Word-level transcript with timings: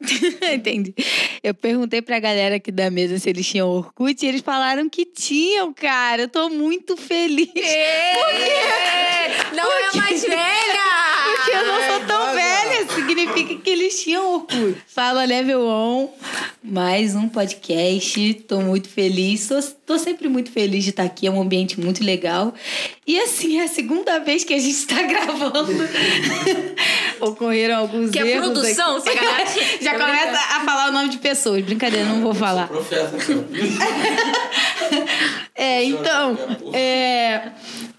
Entendi. 0.52 0.94
Eu 1.42 1.54
perguntei 1.54 2.02
pra 2.02 2.18
galera 2.18 2.56
aqui 2.56 2.70
da 2.70 2.90
mesa 2.90 3.18
se 3.18 3.28
eles 3.30 3.46
tinham 3.46 3.68
Orkut 3.68 4.24
e 4.24 4.28
eles 4.28 4.40
falaram 4.40 4.88
que 4.88 5.04
tinham, 5.04 5.72
cara. 5.72 6.22
Eu 6.22 6.28
tô 6.28 6.48
muito 6.48 6.96
feliz. 6.96 7.48
Não 9.54 9.72
é 9.72 9.96
mais 9.96 10.22
velha! 10.22 11.07
Significa 13.08 13.54
que 13.62 13.70
eles 13.70 14.02
tinham 14.02 14.34
Orkut. 14.34 14.76
Fala 14.86 15.24
Level 15.24 15.66
On, 15.66 16.10
mais 16.62 17.14
um 17.14 17.28
podcast. 17.28 18.34
Tô 18.46 18.60
muito 18.60 18.88
feliz. 18.88 19.48
Tô, 19.48 19.60
tô 19.86 19.98
sempre 19.98 20.28
muito 20.28 20.50
feliz 20.50 20.84
de 20.84 20.90
estar 20.90 21.04
aqui. 21.04 21.26
É 21.26 21.30
um 21.30 21.40
ambiente 21.40 21.80
muito 21.80 22.04
legal. 22.04 22.52
E 23.06 23.18
assim, 23.20 23.58
é 23.58 23.64
a 23.64 23.68
segunda 23.68 24.18
vez 24.18 24.44
que 24.44 24.52
a 24.52 24.58
gente 24.58 24.86
tá 24.86 25.00
gravando. 25.08 25.72
Ocorreram 27.20 27.78
alguns 27.78 28.10
Que 28.10 28.18
é 28.18 28.28
erros. 28.28 28.50
produção, 28.50 28.96
aqui. 28.96 29.10
sacanagem. 29.10 29.62
Já 29.80 29.92
Tô 29.94 30.04
começa 30.04 30.38
a 30.56 30.60
falar 30.64 30.88
o 30.90 30.92
nome 30.92 31.08
de 31.08 31.18
pessoas. 31.18 31.64
Brincadeira, 31.64 32.04
não 32.06 32.20
vou 32.20 32.34
falar. 32.34 32.68
Profeta, 32.68 33.16
cara. 33.16 33.48
É, 35.54 35.82
então. 35.82 36.38
É, 36.72 37.50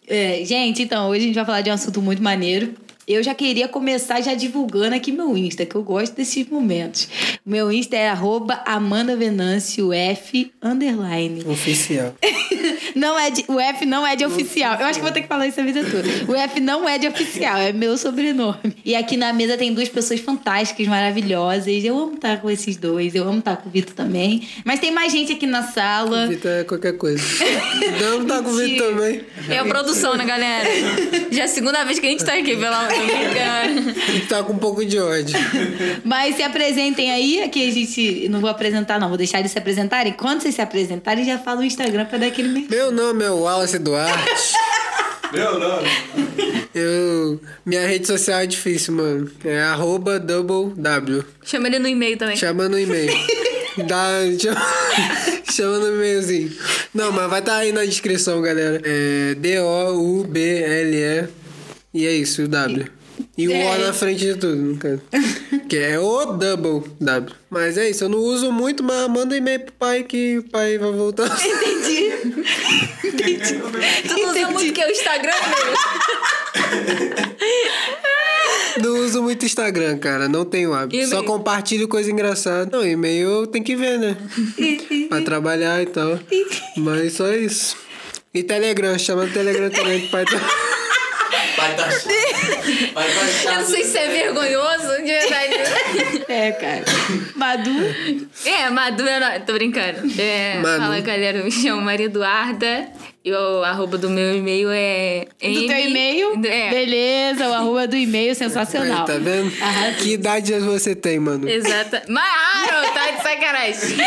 é, 0.08 0.44
gente, 0.46 0.82
então, 0.82 1.10
hoje 1.10 1.20
a 1.20 1.26
gente 1.26 1.36
vai 1.36 1.46
falar 1.46 1.62
de 1.62 1.70
um 1.70 1.74
assunto 1.74 2.02
muito 2.02 2.24
maneiro. 2.24 2.74
Eu 3.10 3.24
já 3.24 3.34
queria 3.34 3.68
começar 3.68 4.22
já 4.22 4.36
divulgando 4.36 4.96
aqui 4.96 5.12
meu 5.12 5.36
Insta, 5.36 5.66
que 5.66 5.74
eu 5.74 5.82
gosto 5.82 6.14
desses 6.16 6.48
momentos. 6.48 7.10
Meu 7.44 7.72
Insta 7.72 7.96
é 7.96 8.08
arroba 8.08 8.62
Amanda 8.68 9.16
Venâncio 9.18 9.92
F 9.92 10.52
underline. 10.62 11.44
Oficial. 11.48 12.14
Não 13.00 13.18
é 13.18 13.32
de, 13.32 13.46
o 13.48 13.58
F 13.58 13.86
não 13.86 14.06
é 14.06 14.14
de 14.14 14.26
oficial. 14.26 14.78
Eu 14.78 14.86
acho 14.88 15.00
que 15.00 15.04
vou 15.04 15.12
ter 15.14 15.22
que 15.22 15.28
falar 15.28 15.48
isso 15.48 15.60
a 15.62 15.64
vida 15.64 15.82
toda. 15.86 16.04
O 16.28 16.36
F 16.36 16.60
não 16.60 16.88
é 16.88 16.98
de 16.98 17.08
oficial, 17.08 17.58
é 17.58 17.72
meu 17.72 17.98
sobrenome. 17.98 18.76
E 18.84 18.94
aqui 18.94 19.16
na 19.16 19.32
mesa 19.32 19.58
tem 19.58 19.74
duas 19.74 19.88
pessoas 19.88 20.20
fantásticas, 20.20 20.86
maravilhosas. 20.86 21.86
Eu 21.86 21.98
amo 21.98 22.16
estar 22.16 22.42
com 22.42 22.50
esses 22.50 22.76
dois, 22.76 23.16
eu 23.16 23.24
amo 23.26 23.40
estar 23.40 23.56
com 23.56 23.70
o 23.70 23.72
Vitor 23.72 23.94
também. 23.94 24.46
Mas 24.66 24.82
tem 24.82 24.92
mais 24.92 25.14
gente 25.14 25.32
aqui 25.32 25.48
na 25.48 25.64
sala. 25.64 26.28
Vitor 26.28 26.52
é 26.52 26.64
qualquer 26.66 26.98
coisa. 26.98 27.24
Não 28.02 28.26
tá 28.26 28.42
com 28.44 28.50
o 28.50 28.58
Vitor 28.58 28.90
também. 28.90 29.22
É 29.48 29.58
a 29.60 29.64
produção, 29.64 30.18
né, 30.18 30.26
galera? 30.26 30.70
Já 31.32 31.44
é 31.44 31.46
a 31.46 31.48
segunda 31.48 31.86
vez 31.86 32.00
que 32.00 32.06
a 32.06 32.10
gente 32.10 32.26
tá 32.26 32.34
aqui, 32.34 32.58
pelo 32.58 32.76
amor 32.76 32.92
de 32.92 33.06
Deus. 33.08 34.28
Tá 34.28 34.44
com 34.44 34.52
um 34.52 34.58
pouco 34.58 34.86
de 34.86 35.00
ódio. 35.00 35.40
Mas 36.04 36.36
se 36.36 36.44
apresentem 36.44 37.12
aí, 37.12 37.44
aqui 37.44 37.66
a 37.66 37.72
gente. 37.72 38.28
Não 38.28 38.42
vou 38.42 38.50
apresentar, 38.50 39.00
não, 39.00 39.08
vou 39.08 39.18
deixar 39.18 39.40
eles 39.40 39.52
se 39.52 39.58
apresentarem. 39.58 40.12
Quando 40.12 40.42
vocês 40.42 40.56
se 40.56 40.62
apresentarem, 40.62 41.24
já 41.24 41.38
fala 41.38 41.62
o 41.62 41.64
Instagram 41.64 42.06
pra 42.06 42.18
dar 42.18 42.28
aquele 42.28 42.50
merchan. 42.50 42.76
Meu 42.76 42.89
nome 42.92 43.24
é 43.24 43.30
Wallace 43.30 43.80
Duarte. 43.80 44.54
Meu 45.34 45.60
nome. 45.60 45.88
Eu. 46.74 47.40
Minha 47.66 47.88
rede 47.88 48.08
social 48.08 48.40
é 48.40 48.48
difícil, 48.48 48.94
mano. 48.96 49.32
É 49.44 49.62
arroba 49.62 50.20
double 50.20 50.74
W. 50.76 51.24
Chama 51.44 51.68
ele 51.68 51.80
no 51.80 51.88
e-mail 51.88 52.18
também. 52.18 52.36
Chama 52.36 52.68
no 52.68 52.80
e-mail. 52.80 53.12
Dá, 53.88 54.08
chama, 54.40 54.62
chama 55.52 55.78
no 55.78 55.88
e-mailzinho. 55.96 56.52
Não, 56.94 57.12
mas 57.12 57.30
vai 57.30 57.40
estar 57.40 57.58
aí 57.58 57.72
na 57.72 57.86
descrição, 57.86 58.42
galera. 58.42 58.82
É 58.84 59.36
D-O-U-B-L-E. 59.36 61.28
E 61.94 62.06
é 62.08 62.12
isso, 62.12 62.44
o 62.44 62.48
W. 62.48 62.99
E 63.40 63.48
o 63.48 63.54
O 63.54 63.78
na 63.78 63.94
frente 63.94 64.20
de 64.20 64.36
tudo, 64.36 64.58
no 64.58 64.78
caso. 64.78 65.02
Que 65.70 65.78
é 65.78 65.98
o 66.00 66.26
double 66.34 66.92
W. 67.00 67.36
Mas 67.50 67.78
é 67.78 67.90
isso, 67.90 68.04
eu 68.04 68.10
não 68.10 68.18
uso 68.18 68.52
muito, 68.52 68.84
mas 68.84 69.08
manda 69.08 69.38
e-mail 69.38 69.62
pro 69.62 69.74
pai 69.74 70.04
que 70.04 70.40
o 70.40 70.44
pai 70.44 70.78
vai 70.78 70.92
voltar. 70.92 71.26
Entendi. 71.46 72.10
Tu 74.08 74.18
não 74.18 74.32
usa 74.32 74.50
muito 74.50 74.74
que 74.74 74.82
é 74.82 74.88
o 74.88 74.92
Instagram 74.92 75.32
mesmo. 75.32 75.78
Não 78.82 78.92
uso 79.00 79.22
muito 79.22 79.46
Instagram, 79.46 79.98
cara. 79.98 80.30
Não 80.30 80.46
tenho 80.46 80.74
hábito. 80.74 81.10
Só 81.10 81.22
compartilho 81.24 81.88
coisa 81.88 82.10
engraçada. 82.10 82.78
Não, 82.78 82.86
e-mail 82.86 83.46
tem 83.48 83.62
que 83.62 83.76
ver, 83.76 83.98
né? 83.98 84.16
pra 85.10 85.22
trabalhar 85.22 85.82
e 85.82 85.86
tal. 85.88 86.18
Mas 86.78 87.14
só 87.14 87.30
isso. 87.34 87.76
E 88.34 88.42
Telegram, 88.44 88.98
chama 88.98 89.26
no 89.26 89.34
Telegram 89.34 89.70
também 89.70 90.02
pro 90.02 90.12
pai 90.12 90.26
tá. 90.26 90.40
Vai 91.70 91.76
tá 91.76 91.92
chato. 91.92 92.10
Vai 92.94 93.10
chato. 93.10 93.54
Eu 93.54 93.62
não 93.62 93.68
sei 93.68 93.84
se 93.84 93.98
é 93.98 94.08
vergonhoso, 94.08 94.98
de 94.98 95.04
verdade. 95.04 95.50
É, 96.30 96.52
cara. 96.52 96.86
Madu. 97.36 97.72
É, 98.46 98.70
Madu 98.70 99.08
é 99.08 99.20
nóis. 99.20 99.44
Tô 99.46 99.54
brincando. 99.54 100.00
É, 100.20 100.62
fala, 100.62 101.00
galera. 101.00 101.40
Eu 101.40 101.46
me 101.46 101.52
chamo 101.52 101.82
Maria 101.82 102.06
Eduarda. 102.06 102.88
E 103.24 103.32
o 103.34 103.64
arroba 103.64 103.98
do 103.98 104.10
meu 104.10 104.34
e-mail 104.36 104.70
é... 104.72 105.28
Do 105.42 105.46
M- 105.48 105.68
teu 105.68 105.78
e-mail? 105.78 106.42
É. 106.46 106.70
Beleza, 106.70 107.50
o 107.50 107.54
arroba 107.54 107.86
do 107.86 107.98
e-mail 107.98 108.30
Aí, 108.30 108.36
sensacional. 108.36 109.04
tá 109.06 109.18
vendo? 109.18 109.52
Que 110.02 110.14
idade 110.14 110.54
você 110.60 110.96
tem, 110.96 111.20
mano? 111.20 111.48
Exata. 111.50 112.02
Mas, 112.08 112.24
ah, 112.26 112.92
tá 112.94 113.12
de 113.12 113.22
sacanagem. 113.22 113.98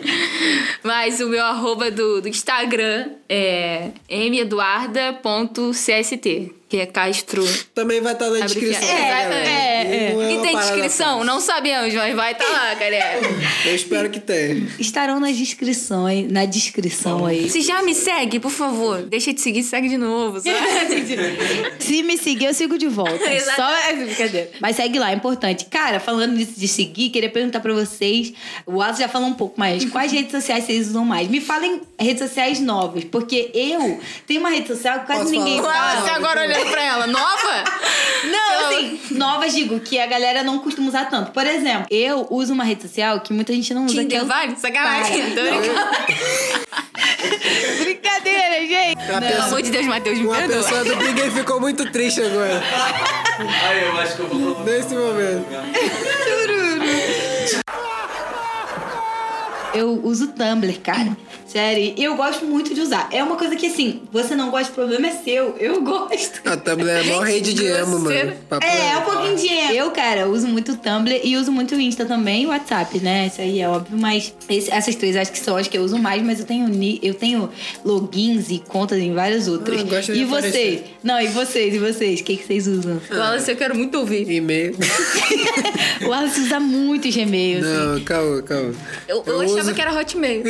Mas 0.82 1.20
o 1.20 1.28
meu 1.28 1.44
arroba 1.44 1.90
do, 1.90 2.22
do 2.22 2.28
Instagram 2.28 3.10
é 3.28 3.90
meduarda.cst, 4.30 6.50
que 6.68 6.76
é 6.78 6.86
Castro. 6.86 7.44
Também 7.74 8.00
vai 8.00 8.12
estar 8.12 8.28
na 8.30 8.44
Abreviado. 8.44 8.60
descrição. 8.60 8.96
É, 8.96 9.10
é, 9.10 10.10
é. 10.10 10.14
Não 10.14 10.30
E 10.30 10.38
tem 10.42 10.56
descrição? 10.56 11.24
Não 11.24 11.40
sabemos, 11.40 11.92
mas 11.94 12.14
vai 12.14 12.32
estar 12.32 12.48
lá, 12.48 12.74
galera. 12.74 13.20
Eu 13.64 13.74
espero 13.74 14.10
que 14.10 14.20
tenha. 14.20 14.66
Estarão 14.78 15.18
nas 15.20 15.36
descrições, 15.36 16.30
na 16.30 16.44
descrição 16.44 17.24
aí. 17.26 17.48
Se 17.48 17.60
já 17.62 17.82
me 17.82 17.94
segue, 17.94 18.37
por 18.40 18.50
favor, 18.50 19.02
deixa 19.02 19.32
de 19.32 19.40
seguir, 19.40 19.62
segue 19.62 19.88
de 19.88 19.96
novo? 19.96 20.40
Se 21.78 22.02
me 22.02 22.16
seguir, 22.18 22.46
eu 22.46 22.54
sigo 22.54 22.76
de 22.78 22.86
volta. 22.86 23.18
Só 23.56 23.68
é 23.88 23.92
brincadeira. 23.94 24.50
Mas 24.60 24.76
segue 24.76 24.98
lá, 24.98 25.10
é 25.10 25.14
importante. 25.14 25.64
Cara, 25.66 25.98
falando 26.00 26.32
nisso 26.34 26.52
de 26.58 26.68
seguir, 26.68 27.10
queria 27.10 27.30
perguntar 27.30 27.60
pra 27.60 27.72
vocês. 27.72 28.32
O 28.66 28.76
Wallace 28.76 29.00
já 29.00 29.08
falou 29.08 29.28
um 29.28 29.34
pouco 29.34 29.58
mais. 29.58 29.84
Quais 29.86 30.12
redes 30.12 30.30
sociais 30.32 30.64
vocês 30.64 30.88
usam 30.88 31.04
mais? 31.04 31.28
Me 31.28 31.40
falem 31.40 31.80
redes 31.98 32.22
sociais 32.22 32.60
novas. 32.60 33.04
Porque 33.04 33.50
eu 33.54 34.00
tenho 34.26 34.40
uma 34.40 34.50
rede 34.50 34.68
social 34.68 35.00
que 35.00 35.06
quase 35.06 35.22
Posso 35.22 35.32
ninguém 35.34 35.56
falar? 35.60 35.74
fala. 35.96 36.00
Você 36.02 36.10
agora 36.10 36.40
olhando 36.42 36.70
pra 36.70 36.82
ela, 36.82 37.06
nova? 37.06 37.64
Não, 38.30 38.66
assim, 38.66 39.00
novas 39.12 39.54
digo, 39.54 39.78
que 39.80 39.98
a 39.98 40.06
galera 40.06 40.42
não 40.42 40.58
costuma 40.58 40.88
usar 40.88 41.04
tanto. 41.06 41.30
Por 41.30 41.46
exemplo, 41.46 41.86
eu 41.90 42.26
uso 42.30 42.52
uma 42.52 42.64
rede 42.64 42.82
social 42.82 43.20
que 43.20 43.32
muita 43.32 43.52
gente 43.52 43.72
não 43.72 43.84
usa. 43.86 43.94
que 43.94 44.00
é 44.00 44.02
Tinder 44.02 44.24
o- 44.24 44.26
vale? 44.26 44.56
Sacanagem. 44.56 45.22
Brincando. 45.22 45.48
A 49.14 49.20
Pelo 49.20 49.42
amor 49.42 49.62
de 49.62 49.70
Deus, 49.70 49.86
Matheus, 49.86 50.18
me 50.18 50.26
Uma 50.26 50.36
perdoa. 50.36 50.56
pessoa 50.62 50.84
do 50.84 50.96
Big 50.96 51.30
ficou 51.30 51.60
muito 51.60 51.90
triste 51.90 52.20
agora. 52.20 52.62
Aí, 53.68 53.84
eu 53.84 53.96
acho 53.98 54.16
que 54.16 54.20
eu 54.22 54.28
vou 54.28 54.40
colocar. 54.54 54.64
Nesse 54.70 54.94
momento. 54.94 55.46
Eu 59.74 60.00
uso 60.04 60.28
Tumblr, 60.28 60.80
cara. 60.80 61.16
Sério, 61.58 61.92
e 61.96 62.04
eu 62.04 62.14
gosto 62.14 62.44
muito 62.44 62.72
de 62.72 62.80
usar. 62.80 63.08
É 63.10 63.20
uma 63.22 63.34
coisa 63.34 63.56
que, 63.56 63.66
assim, 63.66 64.02
você 64.12 64.36
não 64.36 64.48
gosta, 64.48 64.70
o 64.70 64.74
problema 64.76 65.08
é 65.08 65.10
seu. 65.10 65.56
Eu 65.58 65.82
gosto. 65.82 66.40
A 66.48 66.56
Tumblr 66.56 66.88
é 66.88 67.00
a 67.00 67.04
maior 67.04 67.24
rede 67.24 67.52
de 67.52 67.64
emo, 67.66 67.98
mano. 67.98 68.32
Papo 68.48 68.64
É, 68.64 68.92
é 68.92 68.96
um 68.98 69.02
pouquinho 69.02 69.34
de 69.36 69.48
erro. 69.48 69.72
Eu, 69.74 69.90
cara, 69.90 70.28
uso 70.28 70.46
muito 70.46 70.72
o 70.72 70.76
Tumblr 70.76 71.20
e 71.24 71.36
uso 71.36 71.50
muito 71.50 71.74
o 71.74 71.80
Insta 71.80 72.04
também 72.06 72.44
e 72.44 72.46
o 72.46 72.50
WhatsApp, 72.50 73.00
né? 73.00 73.26
Isso 73.26 73.40
aí 73.40 73.60
é 73.60 73.68
óbvio, 73.68 73.98
mas 73.98 74.32
esse- 74.48 74.70
essas 74.70 74.94
três 74.94 75.16
acho 75.16 75.32
que 75.32 75.38
são 75.40 75.56
as 75.56 75.66
que 75.66 75.76
eu 75.76 75.82
uso 75.82 75.98
mais, 75.98 76.22
mas 76.22 76.38
eu 76.38 76.46
tenho, 76.46 76.70
eu 77.02 77.14
tenho 77.14 77.50
logins 77.84 78.50
e 78.50 78.60
contas 78.60 78.98
em 79.00 79.12
várias 79.12 79.48
outras. 79.48 79.80
Ah, 79.80 79.84
gosto 79.84 80.12
de 80.12 80.20
e 80.20 80.24
aparecer. 80.24 80.84
Não, 81.02 81.20
e 81.20 81.28
vocês? 81.28 81.74
E 81.74 81.78
vocês? 81.78 82.20
O 82.20 82.24
que, 82.24 82.36
que 82.36 82.44
vocês 82.46 82.66
usam? 82.66 83.00
Wallace, 83.10 83.50
eu 83.50 83.56
quero 83.56 83.74
muito 83.76 83.96
ouvir. 83.98 84.28
E-mail. 84.30 84.74
o 86.02 86.08
Wallace 86.08 86.40
usa 86.40 86.58
muito 86.58 87.08
Gmail, 87.10 87.60
assim. 87.60 87.68
Não, 87.68 88.00
calma, 88.00 88.42
calma. 88.42 88.74
Eu, 89.06 89.22
eu 89.26 89.32
Eu 89.34 89.40
achava 89.42 89.60
uso- 89.60 89.74
que 89.74 89.80
era 89.80 89.92
Hotmail. 89.92 90.42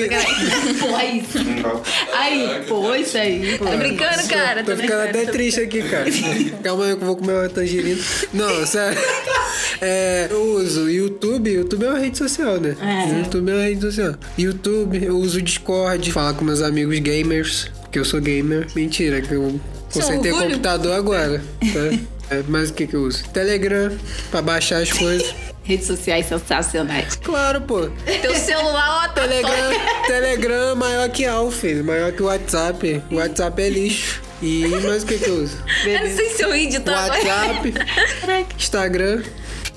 Porra, 0.81 1.05
isso. 1.05 1.39
Aí, 2.17 2.65
pô, 2.67 2.95
isso 2.95 3.17
aí. 3.19 3.59
Tô 3.59 3.65
brincando, 3.77 4.29
cara. 4.29 4.65
Tô 4.65 4.71
ficando 4.73 4.77
brincando, 4.77 5.03
até 5.09 5.25
tô 5.27 5.33
triste 5.33 5.61
aqui, 5.61 5.83
cara. 5.83 6.07
Calma 6.63 6.87
aí 6.87 6.97
que 6.97 7.03
eu 7.03 7.07
vou 7.07 7.17
comer 7.17 7.33
uma 7.35 7.49
tangerina. 7.49 8.01
Não, 8.33 8.67
sério. 8.67 8.99
É, 9.81 10.29
eu 10.31 10.43
uso 10.57 10.89
YouTube. 10.91 11.51
YouTube 11.51 11.85
é 11.85 11.91
uma 11.91 11.99
rede 11.99 12.19
social, 12.19 12.59
né? 12.59 12.77
É. 12.81 13.19
YouTube 13.21 13.51
é 13.51 13.55
uma 13.55 13.63
rede 13.65 13.81
social. 13.83 14.15
YouTube, 14.37 15.05
eu 15.05 15.17
uso 15.17 15.41
Discord. 15.41 16.11
Falar 16.13 16.35
com 16.35 16.45
meus 16.45 16.63
amigos 16.63 16.99
gamers. 16.99 17.71
Porque 17.83 17.99
eu 17.99 18.05
sou 18.05 18.21
gamer. 18.21 18.67
Mentira, 18.75 19.21
que 19.21 19.33
eu 19.35 19.61
consertei 19.93 20.31
orgulho? 20.33 20.51
computador 20.51 20.93
agora. 20.95 21.43
Tá? 21.61 21.99
É, 22.31 22.43
mas 22.47 22.69
o 22.69 22.75
que 22.75 22.87
que 22.87 22.95
eu 22.95 23.05
uso? 23.05 23.25
Telegram, 23.31 23.91
pra 24.31 24.43
baixar 24.43 24.83
as 24.83 24.93
coisas. 24.93 25.35
Redes 25.65 25.87
sociais 25.87 26.27
sensacionais. 26.27 27.17
Claro, 27.17 27.63
pô. 27.63 27.89
Teu 28.21 28.35
celular, 28.35 29.05
ó, 29.05 29.09
tá 29.09 29.23
Telegram, 29.23 29.71
Telegram 30.07 30.73
é 30.73 30.75
maior 30.75 31.09
que 31.09 31.25
Alf, 31.25 31.65
maior 31.83 32.13
que 32.13 32.23
o 32.23 32.27
WhatsApp. 32.27 33.03
O 33.11 33.15
WhatsApp 33.15 33.63
é 33.63 33.71
lixo. 33.71 34.21
E 34.43 34.67
mais 34.69 35.05
o 35.05 35.07
que 35.07 35.17
que 35.17 35.27
eu 35.27 35.37
uso? 35.43 35.57
Eu 35.87 36.01
não 36.07 36.17
sei 36.17 36.29
se 36.29 36.43
eu 36.43 36.53
ri 36.53 36.67
de 36.67 36.81
tanto. 36.81 36.99
WhatsApp, 36.99 37.73
Instagram, 38.59 39.23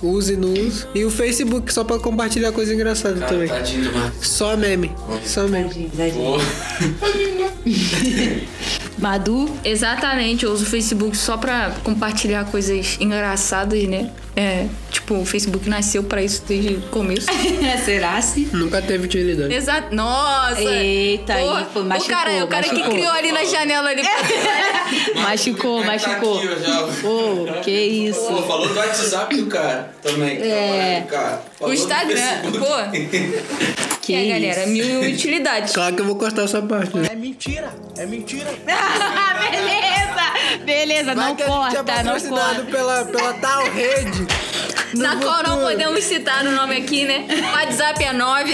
uso 0.04 0.34
e 0.34 0.36
não 0.36 0.52
uso. 0.52 0.90
E 0.94 1.06
o 1.06 1.10
Facebook 1.10 1.74
só 1.74 1.86
pra 1.86 2.00
compartilhar 2.00 2.52
coisa 2.52 2.74
engraçada 2.74 3.18
Cara, 3.18 3.32
também. 3.32 3.48
tadinho 3.48 3.94
Marcos. 3.94 4.28
Só 4.28 4.58
meme. 4.58 4.94
Só 5.24 5.48
meme. 5.48 5.70
Tadinho, 5.70 5.90
tadinho. 5.96 6.38
Pô. 9.02 9.08
Madu, 9.08 9.50
Exatamente, 9.66 10.46
eu 10.46 10.52
uso 10.52 10.64
o 10.64 10.68
Facebook 10.68 11.18
só 11.18 11.36
pra 11.38 11.72
compartilhar 11.84 12.46
coisas 12.46 12.98
engraçadas, 13.00 13.84
né? 13.88 14.12
É, 14.36 14.68
tipo, 14.90 15.16
o 15.16 15.26
Facebook 15.26 15.68
nasceu 15.70 16.04
pra 16.04 16.24
isso 16.24 16.42
desde 16.48 16.76
o 16.76 16.82
começo. 16.84 17.28
Será 17.84 18.22
se? 18.22 18.48
Nunca 18.54 18.82
teve 18.82 19.06
utilidade. 19.06 19.54
Exato. 19.54 19.94
Nossa! 19.94 20.62
Eita, 20.62 21.34
aí 21.34 21.44
Porra, 21.44 21.66
foi- 21.74 21.82
o 21.82 21.86
machucou, 21.86 22.16
cara, 22.16 22.46
o 22.46 22.48
cara 22.48 22.64
que 22.70 22.82
criou 22.82 23.12
ali 23.12 23.32
na 23.34 23.44
janela 23.44 23.90
ali. 23.90 24.04
Machucou, 25.22 25.82
tá 25.82 25.88
machucou. 25.88 26.38
aqui, 26.40 26.48
ó, 26.48 26.60
já? 26.60 26.88
Pô, 27.02 27.62
que 27.64 27.72
isso. 27.72 28.20
Pô, 28.28 28.42
falou 28.44 28.68
do 28.70 28.76
WhatsApp 28.76 29.36
do 29.36 29.46
cara 29.48 29.94
também. 30.02 30.38
que 30.38 30.44
É. 30.44 31.04
o 31.06 31.08
cara. 31.10 31.42
O 31.56 31.60
Falou 31.60 31.74
Instagram, 31.74 32.52
pô. 32.60 33.91
Que 34.02 34.16
é, 34.16 34.26
galera, 34.34 34.66
mil 34.68 35.02
utilidades. 35.02 35.74
Claro 35.82 35.96
que 35.96 36.02
eu 36.02 36.06
vou 36.06 36.16
cortar 36.16 36.44
essa 36.44 36.62
parte, 36.62 36.98
né? 36.98 37.10
É 37.12 37.16
mentira, 37.16 37.72
é 37.98 38.06
mentira. 38.06 38.50
beleza, 39.40 40.66
beleza, 40.66 41.16
Vai 41.16 41.28
não 41.28 41.36
que 41.36 41.44
a 41.44 41.46
gente 41.46 41.54
é 41.54 41.58
corta, 41.58 41.78
não 41.78 41.86
patrocinado 41.86 42.56
corta. 42.56 42.72
pela, 42.72 43.06
pela 43.06 43.34
tal 43.34 43.64
rede. 43.72 44.28
Na 44.96 45.16
qual 45.16 45.38
não 45.38 45.52
futuro. 45.52 45.68
podemos 45.68 46.04
citar 46.04 46.46
o 46.46 46.52
nome 46.52 46.76
aqui, 46.76 47.06
né? 47.06 47.26
WhatsApp 47.54 48.04
é 48.04 48.12
9. 48.12 48.54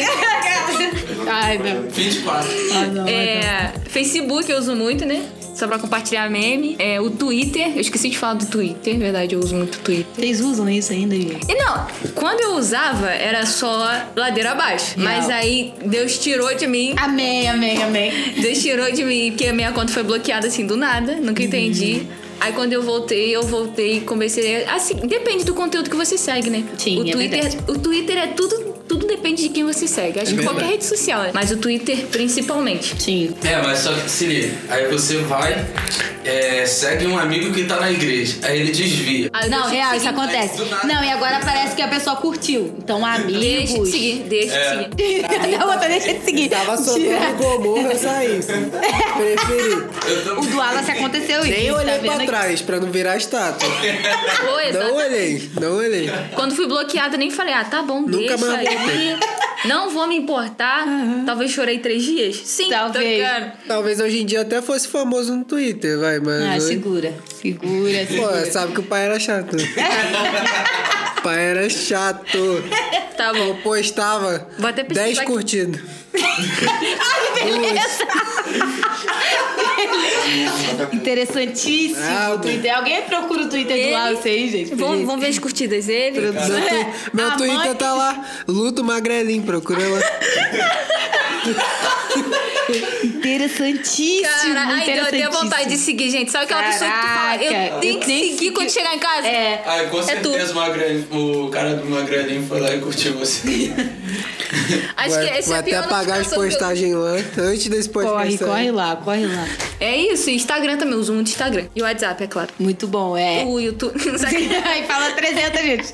Ai, 1.28 1.58
não. 1.58 1.90
24. 1.90 2.50
Ah, 2.76 2.86
não. 2.86 3.08
É, 3.08 3.74
Facebook 3.90 4.52
eu 4.52 4.60
uso 4.60 4.76
muito, 4.76 5.04
né? 5.04 5.26
Só 5.58 5.66
pra 5.68 5.80
compartilhar 5.80 6.30
meme. 6.30 6.76
É, 6.78 7.02
o 7.02 7.10
Twitter, 7.10 7.72
eu 7.74 7.82
esqueci 7.82 8.10
de 8.10 8.18
falar 8.18 8.36
do 8.36 8.46
Twitter, 8.46 9.00
verdade, 9.00 9.34
eu 9.34 9.40
uso 9.40 9.56
muito 9.56 9.80
Twitter. 9.80 10.06
Vocês 10.16 10.40
usam 10.40 10.70
isso 10.70 10.94
ainda, 10.94 11.16
gente? 11.16 11.52
E 11.52 11.56
não, 11.56 11.88
quando 12.14 12.42
eu 12.42 12.56
usava 12.58 13.10
era 13.10 13.44
só 13.44 13.90
ladeira 14.16 14.52
abaixo. 14.52 14.94
Mas 14.98 15.28
aí 15.32 15.74
Deus 15.84 16.20
tirou 16.20 16.54
de 16.54 16.68
mim. 16.68 16.94
Amém, 16.96 17.50
amém, 17.50 17.82
amém. 17.82 18.12
Deus 18.40 18.62
tirou 18.62 18.92
de 18.92 19.04
mim, 19.04 19.32
porque 19.32 19.48
a 19.48 19.54
minha 19.54 19.72
conta 19.72 19.92
foi 19.92 20.04
bloqueada 20.04 20.46
assim 20.46 20.68
do 20.68 20.78
nada, 20.78 21.16
nunca 21.16 21.42
entendi. 21.42 22.06
Aí 22.40 22.54
quando 22.54 22.72
eu 22.74 22.84
voltei, 22.84 23.36
eu 23.36 23.42
voltei 23.42 23.98
e 23.98 24.02
comecei. 24.02 24.64
Assim, 24.66 24.94
depende 25.08 25.44
do 25.44 25.56
conteúdo 25.56 25.90
que 25.90 25.96
você 25.96 26.20
segue, 26.20 26.52
né? 26.52 26.64
Sim, 26.78 27.00
o 27.00 27.08
é 27.08 27.12
Twitter, 27.14 27.42
verdade. 27.42 27.72
o 27.72 27.80
Twitter 27.80 28.16
é 28.16 28.28
tudo, 28.28 28.76
tudo 28.88 29.07
depende 29.08 29.44
de 29.44 29.50
quem 29.50 29.64
você 29.64 29.88
segue. 29.88 30.20
Acho 30.20 30.32
que 30.32 30.36
verdade. 30.38 30.56
qualquer 30.58 30.72
rede 30.72 30.86
social, 30.86 31.22
né? 31.24 31.32
Mas 31.34 31.52
o 31.52 31.58
Twitter 31.58 32.06
principalmente. 32.08 32.96
Sim. 33.02 33.34
É, 33.44 33.62
mas 33.62 33.80
só 33.80 33.94
que 33.94 34.10
se 34.10 34.26
liga. 34.26 34.54
Aí 34.70 34.88
você 34.88 35.18
vai, 35.18 35.66
é, 36.24 36.66
segue 36.66 37.08
um 37.08 37.18
amigo 37.18 37.54
que 37.54 37.64
tá 37.64 37.80
na 37.80 37.92
igreja. 37.92 38.38
Aí 38.44 38.60
ele 38.62 38.72
desvia. 38.72 39.30
Eu 39.44 39.50
Não, 39.50 39.68
real, 39.70 39.96
isso 39.96 40.08
acontece. 40.10 40.62
Não, 40.86 41.04
e 41.04 41.10
agora 41.12 41.40
parece 41.40 41.76
que 41.76 41.82
a 41.82 41.88
pessoa 41.88 42.16
curtiu. 42.18 42.74
Então, 42.78 43.02
Deixa 43.02 43.22
de 43.28 43.36
amigos. 43.36 43.90
seguir, 43.90 44.16
deixa 44.28 44.56
É. 44.56 44.90
de 44.94 45.04
seguir. 45.06 45.58
Não, 45.58 45.70
outra 45.72 45.88
deixa 45.88 46.14
de 46.14 46.26
seguir. 46.26 46.50
Tava 46.50 46.78
soltando 46.78 47.38
gomorra, 47.38 47.92
eu 47.94 47.98
saí. 47.98 48.40
Preferi. 48.44 50.38
O 50.38 50.42
do 50.46 50.58
Wallace 50.58 50.92
aconteceu 50.92 51.40
isso. 51.46 51.50
Nem 51.50 51.68
tá 51.68 51.74
olhei 51.78 52.00
vendo 52.00 52.16
pra 52.16 52.26
trás 52.26 52.62
pra 52.62 52.80
não 52.80 52.92
virar 52.92 53.18
estátua. 53.18 53.68
Exato. 54.68 54.86
Não 54.86 54.96
olhei, 54.96 55.50
não 55.60 55.78
olhei. 55.78 56.10
Quando 56.36 56.56
fui 56.56 56.68
bloqueada, 56.68 57.18
nem 57.18 57.32
falei, 57.32 57.54
ah, 57.54 57.64
tá 57.64 57.82
bom, 57.82 58.02
Nunca 58.02 58.18
deixa 58.18 58.38
mais 58.38 58.68
aí. 58.68 58.76
Não 59.66 59.90
vou 59.90 60.08
me 60.08 60.16
importar. 60.18 60.86
Talvez 61.26 61.52
chorei 61.52 61.80
três 61.80 62.04
dias. 62.04 62.36
Sim, 62.46 62.70
Talvez. 62.70 63.24
Talvez 63.68 64.00
hoje 64.00 64.22
em 64.22 64.26
dia 64.26 64.42
até 64.42 64.62
fosse 64.62 64.88
famoso 64.88 65.36
no 65.36 65.44
Twitter, 65.44 65.98
vai, 66.00 66.20
mas. 66.20 66.44
Ah, 66.44 66.56
hoje- 66.58 66.68
segura. 66.68 67.14
Segura, 67.42 68.06
Pô, 68.08 68.14
segura. 68.14 68.52
sabe 68.52 68.74
que 68.74 68.80
o 68.80 68.84
pai 68.84 69.06
era 69.06 69.20
chato. 69.20 69.56
o 69.58 69.58
pai 71.24 71.40
era 71.44 71.68
chato. 71.70 72.64
Tá 73.18 73.34
bom. 73.34 73.40
Eu 73.48 73.56
postava 73.56 74.48
Vou 74.60 74.70
até 74.70 74.84
pesquisar 74.84 75.06
10 75.06 75.18
aqui. 75.20 75.28
curtidas. 75.32 75.82
Interessantíssimo. 80.94 82.00
Ah, 82.02 82.34
o 82.36 82.40
Twitter. 82.40 82.76
Alguém 82.76 83.02
procura 83.04 83.44
o 83.44 83.50
Twitter 83.50 83.76
Ele- 83.76 83.88
do 83.88 83.94
Wallace 83.94 84.30
aí, 84.30 84.50
gente? 84.50 84.76
Vamos, 84.76 85.06
vamos 85.06 85.22
ver 85.22 85.28
as 85.30 85.40
curtidas 85.40 85.86
dele. 85.86 86.20
Meu, 86.22 86.34
tu- 86.34 86.40
meu 87.14 87.32
Twitter 87.38 87.56
mãe- 87.58 87.76
tá 87.76 87.94
lá, 87.94 88.26
Luto 88.48 88.84
Magrelinho, 88.84 89.44
procura 89.44 89.80
lá. 89.88 90.00
Interessantíssimo. 93.48 94.54
Cara, 94.54 94.68
ai, 94.76 95.00
eu 95.00 95.06
tenho 95.08 95.32
vontade 95.32 95.70
de 95.70 95.78
seguir, 95.78 96.10
gente. 96.10 96.32
Sabe 96.32 96.46
aquela 96.46 96.64
pessoa 96.64 96.90
que 96.92 96.98
tu 96.98 97.08
fala, 97.08 97.36
eu 97.44 97.52
Caraca, 97.52 97.80
tenho 97.80 97.96
eu 97.96 98.00
que 98.00 98.06
tenho 98.06 98.22
que 98.22 98.38
seguir 98.38 98.52
quando 98.52 98.70
seguir. 98.70 98.82
chegar 98.86 98.96
em 98.96 99.00
casa? 99.00 99.28
É. 99.28 99.64
Aí 99.66 99.88
com 99.88 100.00
É 100.00 100.04
certeza 100.04 100.52
o, 100.52 100.56
Magrelinho- 100.56 101.46
o 101.46 101.50
cara 101.50 101.76
do 101.76 101.86
Magrelinho 101.90 102.46
foi 102.48 102.60
lá 102.60 102.74
e 102.76 102.80
curtiu 102.80 103.14
você. 103.18 103.72
Acho 104.98 105.10
vai 105.16 105.26
que 105.26 105.30
essa 105.38 105.50
vai 105.50 105.58
é 105.58 105.60
até 105.62 105.76
apagar 105.78 106.20
as 106.22 106.28
que 106.28 106.36
eu- 106.36 106.42
postagens 106.42 106.94
lá, 106.94 107.12
antes 107.38 107.68
desse 107.68 107.90
podcast. 107.90 108.38
Corre, 108.38 108.50
corre 108.52 108.72
lá, 108.72 108.96
corre 108.96 109.26
lá. 109.28 109.46
É 109.80 109.96
isso, 109.96 110.30
Instagram 110.30 110.78
também, 110.78 110.96
uso 110.96 111.14
muito 111.14 111.28
Instagram. 111.28 111.66
E 111.76 111.82
o 111.82 111.86
WhatsApp, 111.86 112.24
é 112.24 112.28
claro. 112.28 112.50
Muito 112.58 112.88
bom, 112.88 113.16
é. 113.18 113.44
O 113.46 113.60
YouTube. 113.60 113.94
Aí 114.66 114.84
fala 114.88 115.12
300, 115.12 115.62
gente. 115.62 115.94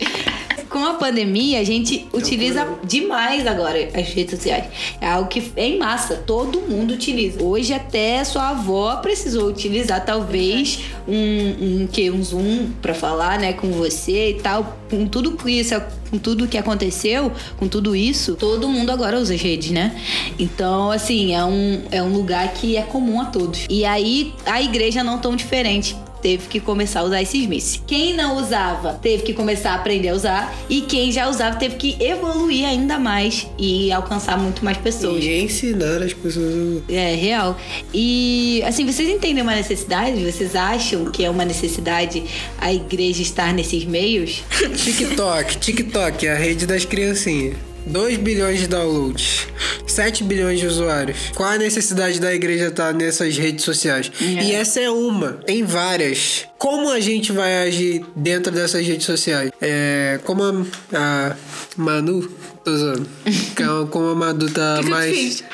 Com 0.73 0.83
a 0.87 0.95
pandemia, 0.95 1.59
a 1.59 1.63
gente 1.63 2.07
utiliza 2.11 2.67
demais 2.83 3.45
agora 3.45 3.89
as 3.93 4.07
redes 4.07 4.31
sociais. 4.31 4.65
É 4.99 5.07
algo 5.07 5.29
que 5.29 5.51
é 5.55 5.67
em 5.67 5.77
massa, 5.77 6.15
todo 6.15 6.61
mundo 6.61 6.95
utiliza. 6.95 7.43
Hoje 7.43 7.71
até 7.75 8.23
sua 8.23 8.49
avó 8.49 8.95
precisou 8.95 9.49
utilizar 9.49 10.03
talvez 10.03 10.79
um, 11.07 11.83
um 11.83 11.87
que 11.87 12.09
um 12.09 12.23
Zoom 12.23 12.71
pra 12.81 12.95
falar, 12.95 13.37
né, 13.37 13.53
com 13.53 13.69
você 13.71 14.31
e 14.31 14.33
tal. 14.41 14.79
Com 14.89 15.05
tudo 15.05 15.33
que 15.33 15.51
isso, 15.51 15.79
com 16.09 16.17
tudo 16.17 16.47
que 16.47 16.57
aconteceu, 16.57 17.31
com 17.57 17.67
tudo 17.67 17.95
isso, 17.95 18.35
todo 18.35 18.67
mundo 18.67 18.91
agora 18.91 19.19
usa 19.19 19.35
as 19.35 19.41
redes, 19.41 19.69
né? 19.69 19.95
Então, 20.39 20.89
assim, 20.89 21.35
é 21.35 21.45
um, 21.45 21.83
é 21.91 22.01
um 22.01 22.11
lugar 22.11 22.51
que 22.51 22.77
é 22.77 22.81
comum 22.81 23.21
a 23.21 23.25
todos. 23.25 23.67
E 23.69 23.85
aí 23.85 24.33
a 24.43 24.59
igreja 24.59 25.03
não 25.03 25.19
tão 25.19 25.35
diferente 25.35 25.95
teve 26.23 26.47
que 26.47 26.61
começar 26.61 27.01
a 27.01 27.03
usar 27.03 27.21
esses 27.21 27.45
meses. 27.45 27.83
Quem 27.85 28.13
não 28.15 28.37
usava 28.37 28.93
teve 28.93 29.23
que 29.23 29.33
começar 29.33 29.71
a 29.71 29.75
aprender 29.75 30.07
a 30.07 30.15
usar 30.15 30.55
e 30.69 30.81
quem 30.81 31.11
já 31.11 31.27
usava 31.27 31.57
teve 31.57 31.75
que 31.75 32.01
evoluir 32.01 32.65
ainda 32.65 32.97
mais 32.97 33.45
e 33.59 33.91
alcançar 33.91 34.37
muito 34.39 34.63
mais 34.63 34.77
pessoas. 34.77 35.21
E 35.21 35.41
ensinar 35.41 36.01
as 36.01 36.13
pessoas. 36.13 36.83
É 36.87 37.13
real. 37.13 37.59
E 37.93 38.63
assim, 38.65 38.85
vocês 38.85 39.09
entendem 39.09 39.43
uma 39.43 39.53
necessidade? 39.53 40.23
Vocês 40.23 40.55
acham 40.55 41.11
que 41.11 41.25
é 41.25 41.29
uma 41.29 41.43
necessidade 41.43 42.23
a 42.57 42.73
igreja 42.73 43.21
estar 43.21 43.53
nesses 43.53 43.83
meios? 43.83 44.43
TikTok, 44.77 45.57
TikTok, 45.57 46.27
a 46.27 46.35
rede 46.35 46.65
das 46.65 46.85
criancinhas. 46.85 47.57
2 47.85 48.17
bilhões 48.17 48.61
de 48.61 48.67
downloads, 48.67 49.47
7 49.93 50.23
bilhões 50.23 50.59
de 50.59 50.65
usuários. 50.65 51.31
Qual 51.35 51.47
a 51.47 51.57
necessidade 51.57 52.19
da 52.19 52.33
igreja 52.33 52.67
estar 52.67 52.93
nessas 52.93 53.37
redes 53.37 53.63
sociais? 53.63 54.11
É. 54.19 54.43
E 54.43 54.51
essa 54.53 54.79
é 54.79 54.89
uma, 54.89 55.33
tem 55.45 55.63
várias. 55.63 56.45
Como 56.57 56.89
a 56.89 56.99
gente 56.99 57.31
vai 57.31 57.67
agir 57.67 58.03
dentro 58.15 58.51
dessas 58.51 58.85
redes 58.85 59.05
sociais? 59.05 59.51
É, 59.61 60.19
como 60.23 60.43
a, 60.43 60.55
a 60.93 61.35
Manu, 61.77 62.27
tô 62.63 62.71
usando, 62.71 63.07
como 63.91 64.07
a 64.07 64.15
Manu 64.15 64.49
tá 64.49 64.79
que 64.81 64.89
mais. 64.89 65.43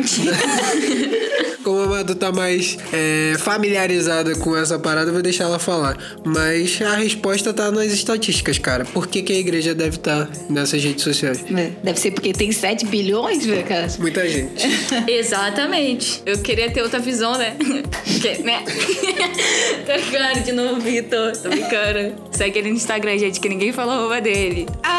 Como 1.64 1.82
a 1.82 1.88
Madu 1.88 2.16
tá 2.16 2.32
mais 2.32 2.78
é, 2.94 3.36
familiarizada 3.38 4.36
com 4.36 4.56
essa 4.56 4.80
parada, 4.80 5.10
eu 5.10 5.14
vou 5.14 5.22
deixar 5.22 5.46
ela 5.46 5.60
falar. 5.60 5.98
Mas 6.24 6.82
a 6.82 6.96
resposta 6.96 7.54
tá 7.54 7.72
nas 7.72 7.88
estatísticas, 7.88 8.58
cara. 8.58 8.86
Por 8.86 9.08
que, 9.08 9.22
que 9.22 9.34
a 9.34 9.38
igreja 9.38 9.74
deve 9.76 9.98
estar 9.98 10.30
nessas 10.50 10.84
redes 10.84 11.04
sociais? 11.04 11.44
Deve 11.84 12.00
ser 12.00 12.12
porque 12.12 12.34
tem 12.34 12.52
7 12.52 12.86
bilhões, 12.86 13.46
né, 13.46 13.64
cara. 13.64 13.88
Muita 14.00 14.28
gente. 14.28 14.66
Exatamente. 15.08 16.22
Eu 16.26 16.40
queria 16.40 16.72
ter 16.72 16.82
outra 16.82 17.00
visão, 17.00 17.38
né? 17.38 17.56
Que, 18.20 18.42
né? 18.44 18.64
De 20.44 20.52
novo, 20.52 20.82
Vitor. 20.82 21.32
Tô 21.38 21.50
brincando. 21.50 22.16
Segue 22.32 22.60
ele 22.60 22.70
no 22.70 22.76
Instagram, 22.76 23.18
gente, 23.18 23.40
que 23.40 23.48
ninguém 23.48 23.72
falou 23.72 23.94
a 23.94 23.98
arroba 23.98 24.22
dele. 24.22 24.68
Ah, 24.84 24.99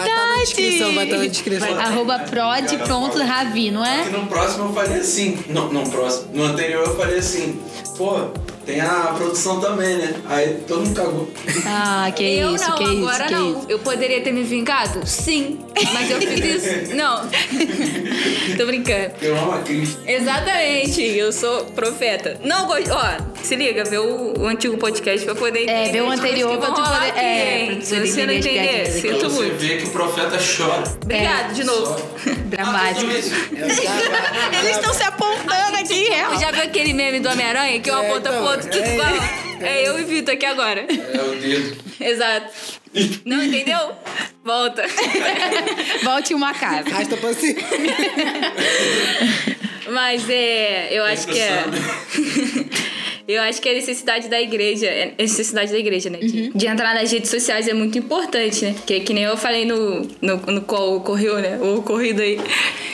Vai 0.00 0.08
verdade! 0.08 0.28
tá 0.28 0.36
na 0.36 0.42
descrição, 0.42 0.94
vai 0.94 1.06
tá 1.06 1.16
na 1.18 1.26
descrição. 1.26 1.78
Arroba 1.78 2.18
prod, 2.20 2.78
pronto, 2.84 3.18
Ravi, 3.18 3.70
não 3.70 3.84
é? 3.84 4.04
no 4.06 4.26
próximo 4.26 4.64
eu 4.68 4.72
falei 4.72 5.00
assim. 5.00 5.38
Não, 5.48 5.72
não, 5.72 5.84
próximo. 5.84 6.28
No 6.32 6.44
anterior 6.44 6.86
eu 6.86 6.96
falei 6.96 7.18
assim. 7.18 7.60
Pô, 7.96 8.30
tem 8.70 8.80
a 8.80 9.12
produção 9.16 9.60
também, 9.60 9.96
né? 9.96 10.14
Aí 10.28 10.58
todo 10.66 10.80
mundo 10.86 10.94
cagou. 10.94 11.30
Ah, 11.66 12.10
que 12.14 12.22
eu 12.22 12.54
isso, 12.54 12.68
não, 12.68 12.76
que 12.76 12.84
agora 12.84 13.24
isso, 13.24 13.34
que 13.34 13.34
não. 13.34 13.50
isso. 13.58 13.66
Eu 13.68 13.78
poderia 13.80 14.20
ter 14.20 14.32
me 14.32 14.42
vingado? 14.42 15.06
Sim. 15.06 15.58
Mas 15.92 16.10
eu 16.10 16.20
fiz 16.20 16.44
isso. 16.64 16.94
Não. 17.00 17.22
Tô 18.56 18.66
brincando. 18.66 19.12
Eu 19.22 19.36
amo 19.38 19.52
a 19.52 19.58
Cris. 19.58 19.96
Exatamente, 20.06 21.02
eu 21.02 21.32
sou 21.32 21.64
profeta. 21.66 22.38
Não 22.44 22.66
gosto. 22.66 22.90
Ó, 22.92 23.16
se 23.42 23.56
liga, 23.56 23.84
vê 23.84 23.98
o, 23.98 24.34
o 24.38 24.46
antigo 24.46 24.76
podcast 24.76 25.24
pra 25.24 25.34
poder 25.34 25.60
É, 25.68 25.82
entender 25.84 25.92
vê 25.92 26.00
o 26.02 26.10
anterior 26.10 26.58
pra 26.58 26.70
tu 26.70 26.82
poder- 26.82 26.94
aqui, 27.10 27.18
é, 27.18 27.66
pra 27.66 27.76
tu 27.76 27.86
você 28.06 28.26
não 28.26 28.32
entender 28.34 28.86
sinto 28.86 29.30
você 29.30 29.36
muito. 29.42 29.56
ver 29.56 29.78
que 29.80 29.86
o 29.86 29.90
profeta 29.90 30.36
chora. 30.38 30.84
Obrigado, 31.02 31.54
de 31.54 31.64
novo. 31.64 31.96
Dramático. 32.50 33.10
Ah, 33.10 33.18
isso. 33.18 33.34
Eles 34.62 34.76
estão 34.76 34.92
se 34.92 35.02
apontando 35.02 35.76
aqui, 35.78 36.08
real. 36.10 36.38
Já 36.38 36.50
viu 36.50 36.62
aquele 36.62 36.92
meme 36.92 37.20
do 37.20 37.28
Homem-Aranha 37.30 37.80
que 37.80 37.90
um 37.90 37.94
É, 37.98 38.06
aponta 38.10 38.28
então, 38.28 38.42
pro 38.42 38.50
outro? 38.52 38.59
Que 38.68 38.78
é 38.78 38.96
fala? 38.96 39.40
É 39.60 39.88
eu 39.88 39.98
e 39.98 40.04
Vitor 40.04 40.34
aqui 40.34 40.46
agora. 40.46 40.86
É 40.88 41.22
o 41.22 41.36
dedo. 41.40 41.76
Exato. 42.00 42.52
Não 43.24 43.42
entendeu? 43.42 43.92
Volta. 44.44 44.84
Volte 46.02 46.34
uma 46.34 46.52
casa. 46.54 46.88
Arrasta 46.90 47.16
pra 47.16 47.34
cima. 47.34 47.60
Mas 49.90 50.28
é. 50.28 50.88
Eu 50.92 51.04
acho 51.04 51.26
que 51.26 51.38
é. 51.38 51.64
Eu 53.30 53.42
acho 53.42 53.60
que 53.62 53.68
a 53.68 53.74
necessidade 53.74 54.28
da 54.28 54.40
igreja, 54.40 54.86
é 54.86 55.14
a 55.16 55.22
necessidade 55.22 55.70
da 55.70 55.78
igreja, 55.78 56.10
né? 56.10 56.18
De, 56.18 56.50
de 56.50 56.66
entrar 56.66 56.94
nas 56.94 57.12
redes 57.12 57.30
sociais 57.30 57.68
é 57.68 57.72
muito 57.72 57.96
importante, 57.96 58.64
né? 58.64 58.74
Que, 58.84 59.00
que 59.00 59.14
nem 59.14 59.24
eu 59.24 59.36
falei 59.36 59.64
no, 59.64 60.02
no, 60.20 60.36
no 60.36 60.60
qual 60.62 60.96
ocorreu, 60.96 61.38
né? 61.38 61.58
O 61.60 61.78
ocorrido 61.78 62.20
aí. 62.22 62.40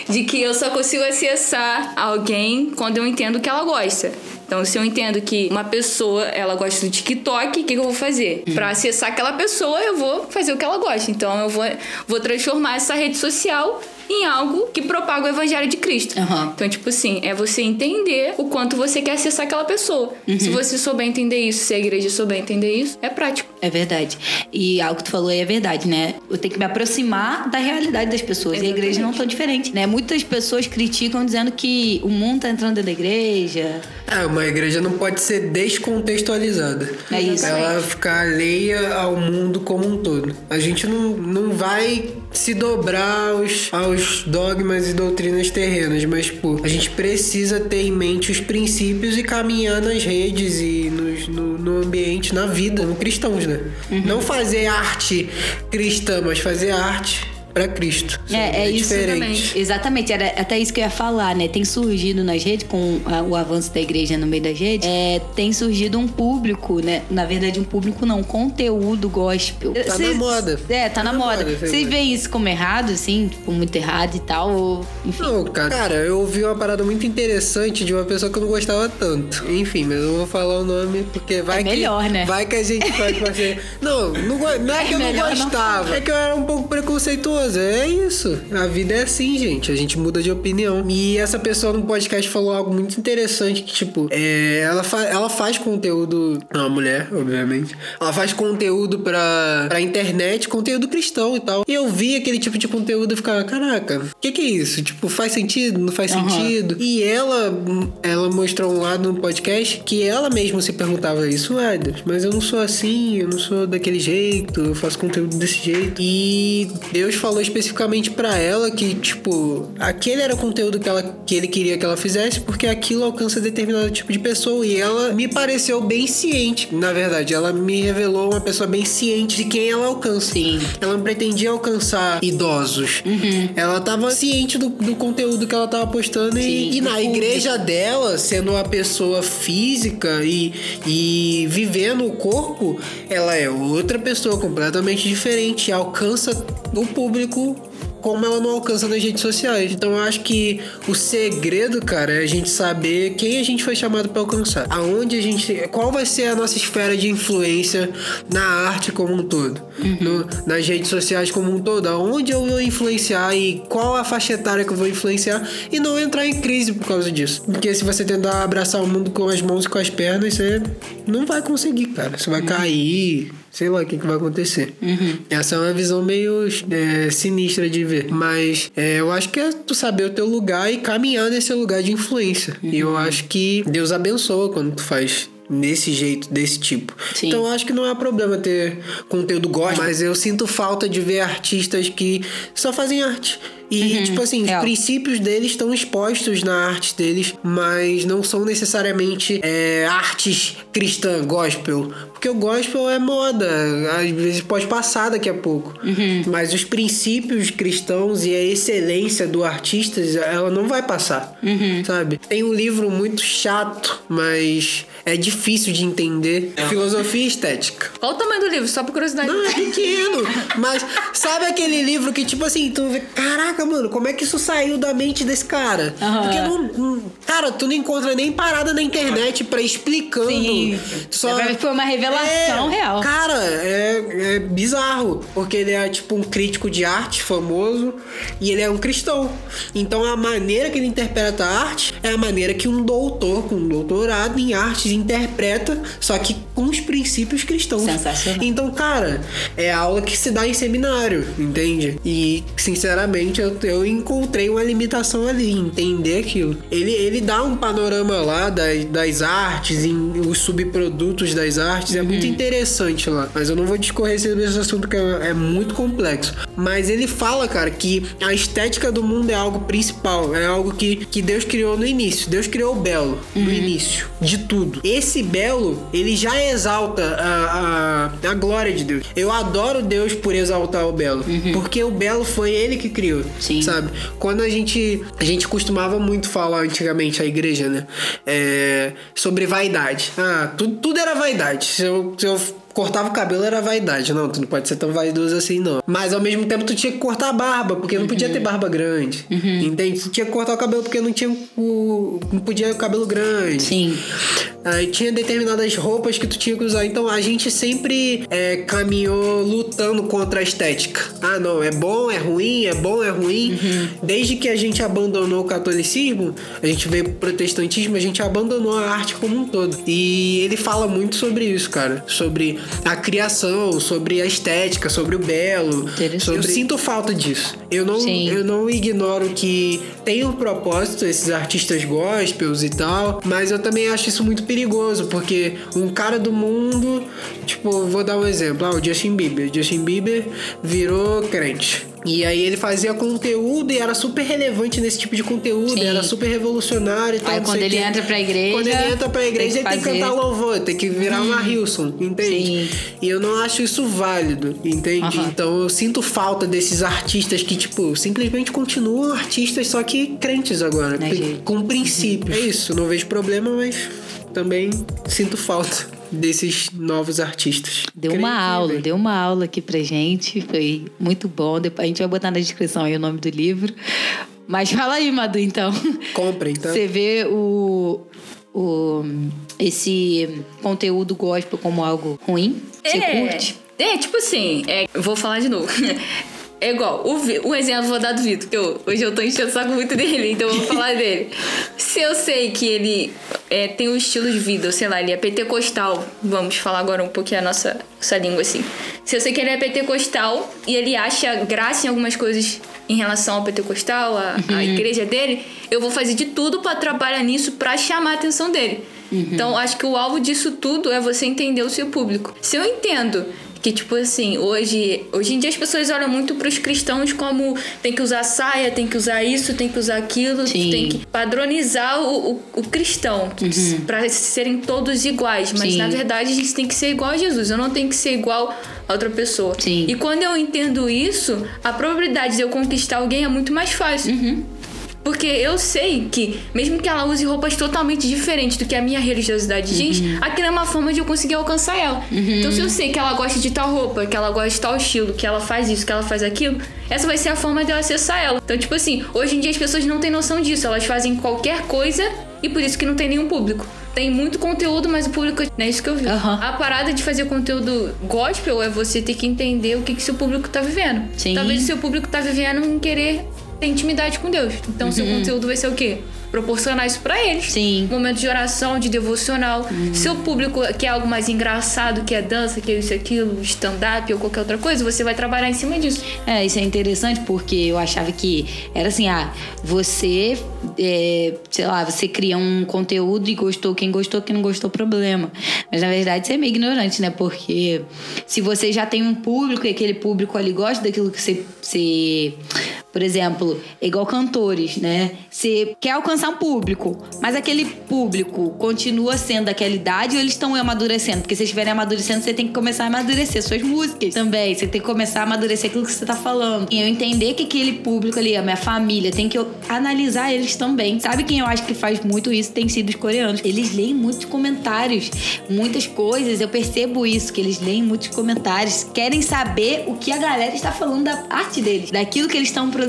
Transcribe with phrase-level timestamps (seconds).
[0.08, 4.12] De que eu só consigo acessar alguém quando eu entendo que ela gosta.
[4.46, 7.82] Então, se eu entendo que uma pessoa, ela gosta do TikTok, o que, que eu
[7.82, 8.44] vou fazer?
[8.54, 11.10] Pra acessar aquela pessoa, eu vou fazer o que ela gosta.
[11.10, 11.64] Então, eu vou,
[12.06, 16.18] vou transformar essa rede social em algo que propaga o evangelho de Cristo.
[16.18, 16.52] Aham.
[16.54, 20.12] Então, tipo assim, é você entender o quanto você quer acessar aquela pessoa.
[20.38, 23.52] Se você souber entender isso, se a igreja souber entender isso, é prático.
[23.60, 24.18] É verdade.
[24.52, 26.14] E algo que tu falou aí é verdade, né?
[26.30, 28.62] Eu tenho que me aproximar da realidade das pessoas.
[28.62, 29.86] E a igreja não tão diferente, né?
[29.86, 33.80] Muitas pessoas criticam dizendo que o mundo tá entrando dentro da igreja.
[34.06, 36.90] É, uma igreja não pode ser descontextualizada.
[37.10, 37.46] É isso.
[37.46, 40.34] Ela ficar alheia ao mundo como um todo.
[40.48, 43.95] A gente não, não vai se dobrar aos, aos
[44.26, 49.22] dogmas e doutrinas terrenas, mas, pô, a gente precisa ter em mente os princípios e
[49.22, 53.60] caminhar nas redes e nos, no, no ambiente, na vida, como cristãos, né?
[53.90, 54.02] Uhum.
[54.04, 55.28] Não fazer arte
[55.70, 58.20] cristã, mas fazer arte para Cristo.
[58.30, 59.58] É, é isso diferente.
[59.58, 61.48] Exatamente, era até isso que eu ia falar, né?
[61.48, 65.54] Tem surgido nas redes, com o avanço da igreja no meio das redes, é, tem
[65.54, 67.00] surgido um público, né?
[67.08, 69.72] Na verdade, um público não, um conteúdo gospel.
[69.72, 70.60] Tá na moda.
[70.68, 71.44] É, tá, Tá na, na moda.
[71.44, 73.28] Vocês veem isso como errado, assim?
[73.28, 74.54] Tipo, muito errado e tal?
[74.54, 75.22] Ou, enfim.
[75.22, 75.70] Não, cara.
[75.70, 79.50] Cara, eu ouvi uma parada muito interessante de uma pessoa que eu não gostava tanto.
[79.50, 81.70] Enfim, mas eu não vou falar o nome porque vai É que.
[81.70, 82.26] melhor, né?
[82.26, 83.62] Vai que a gente pode fazer.
[83.80, 85.96] Não, não, não é que eu não melhor não gostava.
[85.96, 87.45] É que eu era um pouco preconceituoso.
[87.54, 88.38] É isso.
[88.52, 89.70] A vida é assim, gente.
[89.70, 90.84] A gente muda de opinião.
[90.88, 95.28] E essa pessoa no podcast falou algo muito interessante que, tipo, é, ela, fa ela
[95.28, 96.38] faz conteúdo.
[96.52, 97.76] É uma mulher, obviamente.
[98.00, 101.64] Ela faz conteúdo pra, pra internet, conteúdo cristão e tal.
[101.68, 104.82] E eu vi aquele tipo de conteúdo e ficava, caraca, o que, que é isso?
[104.82, 105.78] Tipo, faz sentido?
[105.78, 106.28] Não faz Aham.
[106.28, 106.76] sentido?
[106.80, 107.52] E ela,
[108.02, 112.24] ela mostrou um lado no podcast que ela mesma se perguntava isso, ué, Deus, mas
[112.24, 116.00] eu não sou assim, eu não sou daquele jeito, eu faço conteúdo desse jeito.
[116.00, 121.34] E Deus falou especificamente pra ela que, tipo, aquele era o conteúdo que, ela, que
[121.34, 124.64] ele queria que ela fizesse, porque aquilo alcança determinado tipo de pessoa.
[124.64, 127.34] E ela me pareceu bem ciente, na verdade.
[127.34, 130.32] Ela me revelou uma pessoa bem ciente de quem ela alcança.
[130.32, 130.60] Sim.
[130.80, 133.02] Ela não pretendia alcançar idosos.
[133.54, 136.38] Ela tava ciente do, do conteúdo que ela tava postando.
[136.38, 137.16] E, e na público.
[137.16, 140.52] igreja dela, sendo uma pessoa física e,
[140.86, 142.78] e vivendo o corpo,
[143.08, 145.68] ela é outra pessoa completamente diferente.
[145.68, 146.30] E alcança
[146.74, 147.15] o público
[148.02, 149.73] como ela não alcança nas redes sociais.
[149.73, 153.75] Então eu acho que o segredo, cara, é a gente saber quem a gente foi
[153.75, 154.66] chamado para alcançar.
[154.70, 155.52] Aonde a gente.
[155.73, 157.90] Qual vai ser a nossa esfera de influência
[158.32, 159.61] na arte como um todo.
[160.00, 161.87] no- nas redes sociais como um todo.
[161.88, 165.46] Aonde eu vou influenciar e qual a faixa etária que eu vou influenciar.
[165.70, 167.42] E não entrar em crise por causa disso.
[167.42, 170.62] Porque se você tentar abraçar o mundo com as mãos e com as pernas, você
[171.06, 172.16] não vai conseguir, cara.
[172.16, 173.30] Você vai cair.
[173.56, 174.75] Sei lá o que, que vai acontecer.
[175.30, 178.08] Essa é uma visão meio é, sinistra de ver.
[178.10, 181.82] Mas é, eu acho que é tu saber o teu lugar e caminhar nesse lugar
[181.82, 182.54] de influência.
[182.62, 186.94] E eu acho que Deus abençoa quando tu faz nesse jeito, desse tipo.
[187.14, 187.28] Sim.
[187.28, 191.00] Então eu acho que não é problema ter conteúdo gospel, mas eu sinto falta de
[191.00, 192.20] ver artistas que
[192.54, 193.40] só fazem arte.
[193.70, 194.61] E, tipo assim, os Real.
[194.61, 201.92] princípios deles estão expostos na arte deles, mas não são necessariamente é, artes cristã, gospel.
[202.12, 203.49] Porque o gospel é moda,
[203.99, 205.75] às vezes pode passar daqui a pouco.
[206.26, 211.38] Mas os princípios cristãos e a excelência do artista, ela não vai passar,
[211.85, 212.18] sabe?
[212.18, 216.52] Tem um livro muito chato, mas é difícil de entender.
[216.68, 217.90] Filosofia e estética.
[218.00, 218.66] Qual o tamanho do livro?
[218.66, 219.28] Só por curiosidade.
[219.28, 220.18] Não, é pequeno.
[220.58, 224.38] Mas sabe aquele livro que, tipo assim, tu vê, caraca, mano, como é que isso
[224.38, 225.94] saiu da mente desse cara?
[226.00, 226.22] Aham.
[226.22, 230.30] Porque não, Cara, tu não encontra nem parada na internet pra explicando.
[230.30, 230.78] Sim.
[231.10, 231.38] Só...
[231.38, 233.00] É, Foi uma revelação É, real.
[233.00, 235.25] Cara, é, é bizarro.
[235.34, 237.94] Porque ele é tipo um crítico de arte famoso
[238.40, 239.30] e ele é um cristão.
[239.75, 243.56] Então a maneira que ele interpreta a arte é a maneira que um doutor com
[243.56, 247.82] um doutorado em artes interpreta, só que com os princípios cristãos.
[247.82, 248.42] Sensacional.
[248.42, 249.20] Então, cara,
[249.56, 251.98] é aula que se dá em seminário, entende?
[252.04, 256.56] E, sinceramente, eu, eu encontrei uma limitação ali, entender aquilo.
[256.70, 262.02] Ele, ele dá um panorama lá das, das artes, em os subprodutos das artes, é
[262.02, 263.28] muito interessante lá.
[263.34, 266.34] Mas eu não vou discorrer sobre esse assunto que é, é muito complexo.
[266.56, 270.96] Mas ele fala, cara, que a estética do mundo é algo principal, é algo que,
[270.96, 272.28] que Deus criou no início.
[272.28, 274.80] Deus criou o belo no início de tudo.
[274.82, 279.06] Esse belo, ele já exalta a, a, a glória de Deus.
[279.14, 283.22] Eu adoro Deus por exaltar o belo, porque o belo foi ele que criou.
[283.38, 283.62] Sim.
[283.62, 283.90] Sabe?
[284.18, 285.04] Quando a gente.
[285.18, 287.86] A gente costumava muito falar antigamente, a igreja, né?
[288.26, 290.12] É, sobre vaidade.
[290.18, 291.64] Ah, tudo, tudo era vaidade.
[291.66, 292.40] Se eu, se eu
[292.76, 294.12] cortava o cabelo era vaidade.
[294.12, 295.83] Não, tu não pode ser tão vaidoso assim, não.
[295.87, 298.68] Mas ao mesmo tempo tu tinha que cortar a barba, porque não podia ter barba
[298.68, 299.25] grande.
[299.30, 299.99] Entende?
[299.99, 302.21] Tu tinha que cortar o cabelo porque não tinha o.
[302.30, 303.62] não podia o cabelo grande.
[303.62, 303.97] Sim.
[304.62, 306.85] Aí tinha determinadas roupas que tu tinha que usar.
[306.85, 311.00] Então a gente sempre é, caminhou lutando contra a estética.
[311.23, 313.59] Ah, não, é bom, é ruim, é bom, é ruim.
[314.02, 318.76] Desde que a gente abandonou o catolicismo, a gente veio pro protestantismo, a gente abandonou
[318.76, 319.78] a arte como um todo.
[319.87, 322.04] E ele fala muito sobre isso, cara.
[322.06, 325.88] Sobre a criação, sobre a estética, sobre o belo.
[326.20, 326.38] Sobre...
[326.38, 327.56] Eu sinto falta disso.
[327.70, 328.28] Eu não, Sim.
[328.28, 333.88] eu não ignoro que tem um propósito esses artistas gospels e tal, mas eu também
[333.88, 337.04] acho isso muito perigoso, porque um cara do mundo,
[337.44, 339.50] tipo, vou dar um exemplo, ah, o Justin Bieber.
[339.52, 340.26] Justin Bieber
[340.62, 341.87] virou crente.
[342.06, 345.84] E aí ele fazia conteúdo e era super relevante nesse tipo de conteúdo, Sim.
[345.84, 347.34] era super revolucionário e tal.
[347.34, 347.82] Aí quando ele quê.
[347.82, 350.60] entra pra igreja, Quando ele entra pra igreja, tem ele que tem que cantar louvor,
[350.60, 352.68] tem que virar uma Hilson, entende?
[352.68, 352.68] Sim.
[353.02, 355.18] E eu não acho isso válido, entende?
[355.18, 360.96] Então eu sinto falta desses artistas que, tipo, simplesmente continuam artistas, só que crentes agora.
[360.96, 361.40] Né, gente?
[361.44, 362.36] com princípios.
[362.36, 363.76] É isso, não vejo problema, mas
[364.32, 364.70] também
[365.08, 367.84] sinto falta desses novos artistas.
[367.94, 370.40] Deu Creio uma aula, deu uma aula aqui pra gente.
[370.40, 371.60] Foi muito bom.
[371.60, 373.75] Depois a gente vai botar na descrição aí o nome do livro.
[374.46, 375.72] Mas fala aí, Madu, então.
[376.14, 376.72] Comprem, tá?
[376.72, 378.00] Você vê o,
[378.54, 379.04] o
[379.58, 382.62] esse conteúdo gospel como algo ruim?
[382.84, 383.56] Você é, curte?
[383.78, 385.68] É, tipo assim, é, vou falar de novo.
[386.58, 389.20] É igual, o, o exemplo eu vou dar do Vitor, que eu, hoje eu tô
[389.20, 391.28] enchendo o saco muito dele, então eu vou falar dele.
[391.76, 393.12] Se eu sei que ele
[393.48, 397.08] é, tem um estilo de vida, sei lá, ele é pentecostal, vamos falar agora um
[397.08, 398.64] pouquinho a nossa, nossa língua assim.
[399.04, 402.96] Se eu sei que ele é pentecostal e ele acha graça em algumas coisas em
[402.96, 407.52] relação ao pentecostal, a, a igreja dele, eu vou fazer de tudo pra trabalhar nisso
[407.52, 408.84] pra chamar a atenção dele.
[409.10, 412.34] Então, acho que o alvo disso tudo é você entender o seu público.
[412.42, 413.24] Se eu entendo
[413.66, 417.92] que, tipo assim, hoje, hoje em dia as pessoas olham muito pros cristãos como tem
[417.92, 420.71] que usar saia, tem que usar isso, tem que usar aquilo, Sim.
[420.71, 423.28] tem que padronizar o, o, o cristão
[423.84, 425.52] pra serem todos iguais.
[425.52, 425.78] Mas Sim.
[425.78, 428.12] na verdade a gente tem que ser igual a Jesus, eu não tenho que ser
[428.12, 429.56] igual a outra pessoa.
[429.58, 429.86] Sim.
[429.88, 434.14] E quando eu entendo isso, a probabilidade de eu conquistar alguém é muito mais fácil.
[435.06, 438.99] Porque eu sei que, mesmo que ela use roupas totalmente diferentes do que a minha
[438.99, 442.02] religiosidade diz, aquilo é uma forma de eu conseguir alcançar ela.
[442.10, 444.76] Então, se eu sei que ela gosta de tal roupa, que ela gosta de tal
[444.76, 446.58] estilo, que ela faz isso, que ela faz aquilo,
[446.90, 448.42] essa vai ser a forma de eu acessar ela.
[448.45, 450.66] Então, tipo assim, hoje em dia as pessoas não têm noção disso.
[450.66, 452.02] Elas fazem qualquer coisa
[452.42, 453.64] e por isso que não tem nenhum público.
[453.95, 456.06] Tem muito conteúdo, mas o público não é isso que eu vi.
[456.06, 456.40] Aham.
[456.42, 460.14] A parada de fazer conteúdo gospel é você ter que entender o que, que seu
[460.14, 461.08] público tá vivendo.
[461.16, 461.34] Sim.
[461.34, 463.25] Talvez o seu público tá vivendo em querer
[463.58, 464.54] ter intimidade com Deus.
[464.69, 465.99] Então, seu conteúdo vai ser o quê?
[466.30, 467.52] Proporcionar isso pra eles.
[467.52, 467.88] Sim.
[467.90, 469.66] Momento de oração, de devocional.
[469.95, 474.12] Seu público quer algo mais engraçado, que é dança, que é isso e aquilo, stand-up
[474.12, 476.04] ou qualquer outra coisa, você vai trabalhar em cima disso.
[476.26, 480.36] É, isso é interessante porque eu achava que era assim, ah, você,
[480.78, 485.30] é, sei lá, você cria um conteúdo e gostou, quem gostou, quem não gostou, problema.
[485.71, 487.08] Mas na verdade você é meio ignorante, né?
[487.10, 487.82] Porque
[488.26, 492.34] se você já tem um público e aquele público ali gosta daquilo que você, você
[492.97, 495.11] por exemplo, é igual cantores, né?
[495.28, 500.54] Você quer alcançar um público, mas aquele público continua sendo daquela idade ou eles estão
[500.54, 501.19] amadurecendo?
[501.19, 504.54] Porque se estiverem amadurecendo, você tem que começar a amadurecer suas músicas também.
[504.54, 506.69] Você tem que começar a amadurecer aquilo que você tá falando.
[506.71, 510.56] E eu entender que aquele público ali, a minha família, tem que eu analisar eles
[510.56, 510.99] também.
[510.99, 512.50] Sabe quem eu acho que faz muito isso?
[512.50, 513.43] Tem sido os coreanos.
[513.45, 515.11] Eles leem muitos comentários,
[515.50, 516.41] muitas coisas.
[516.41, 518.85] Eu percebo isso, que eles leem muitos comentários.
[518.95, 522.71] Querem saber o que a galera está falando da arte deles, daquilo que eles estão
[522.71, 522.85] produzindo.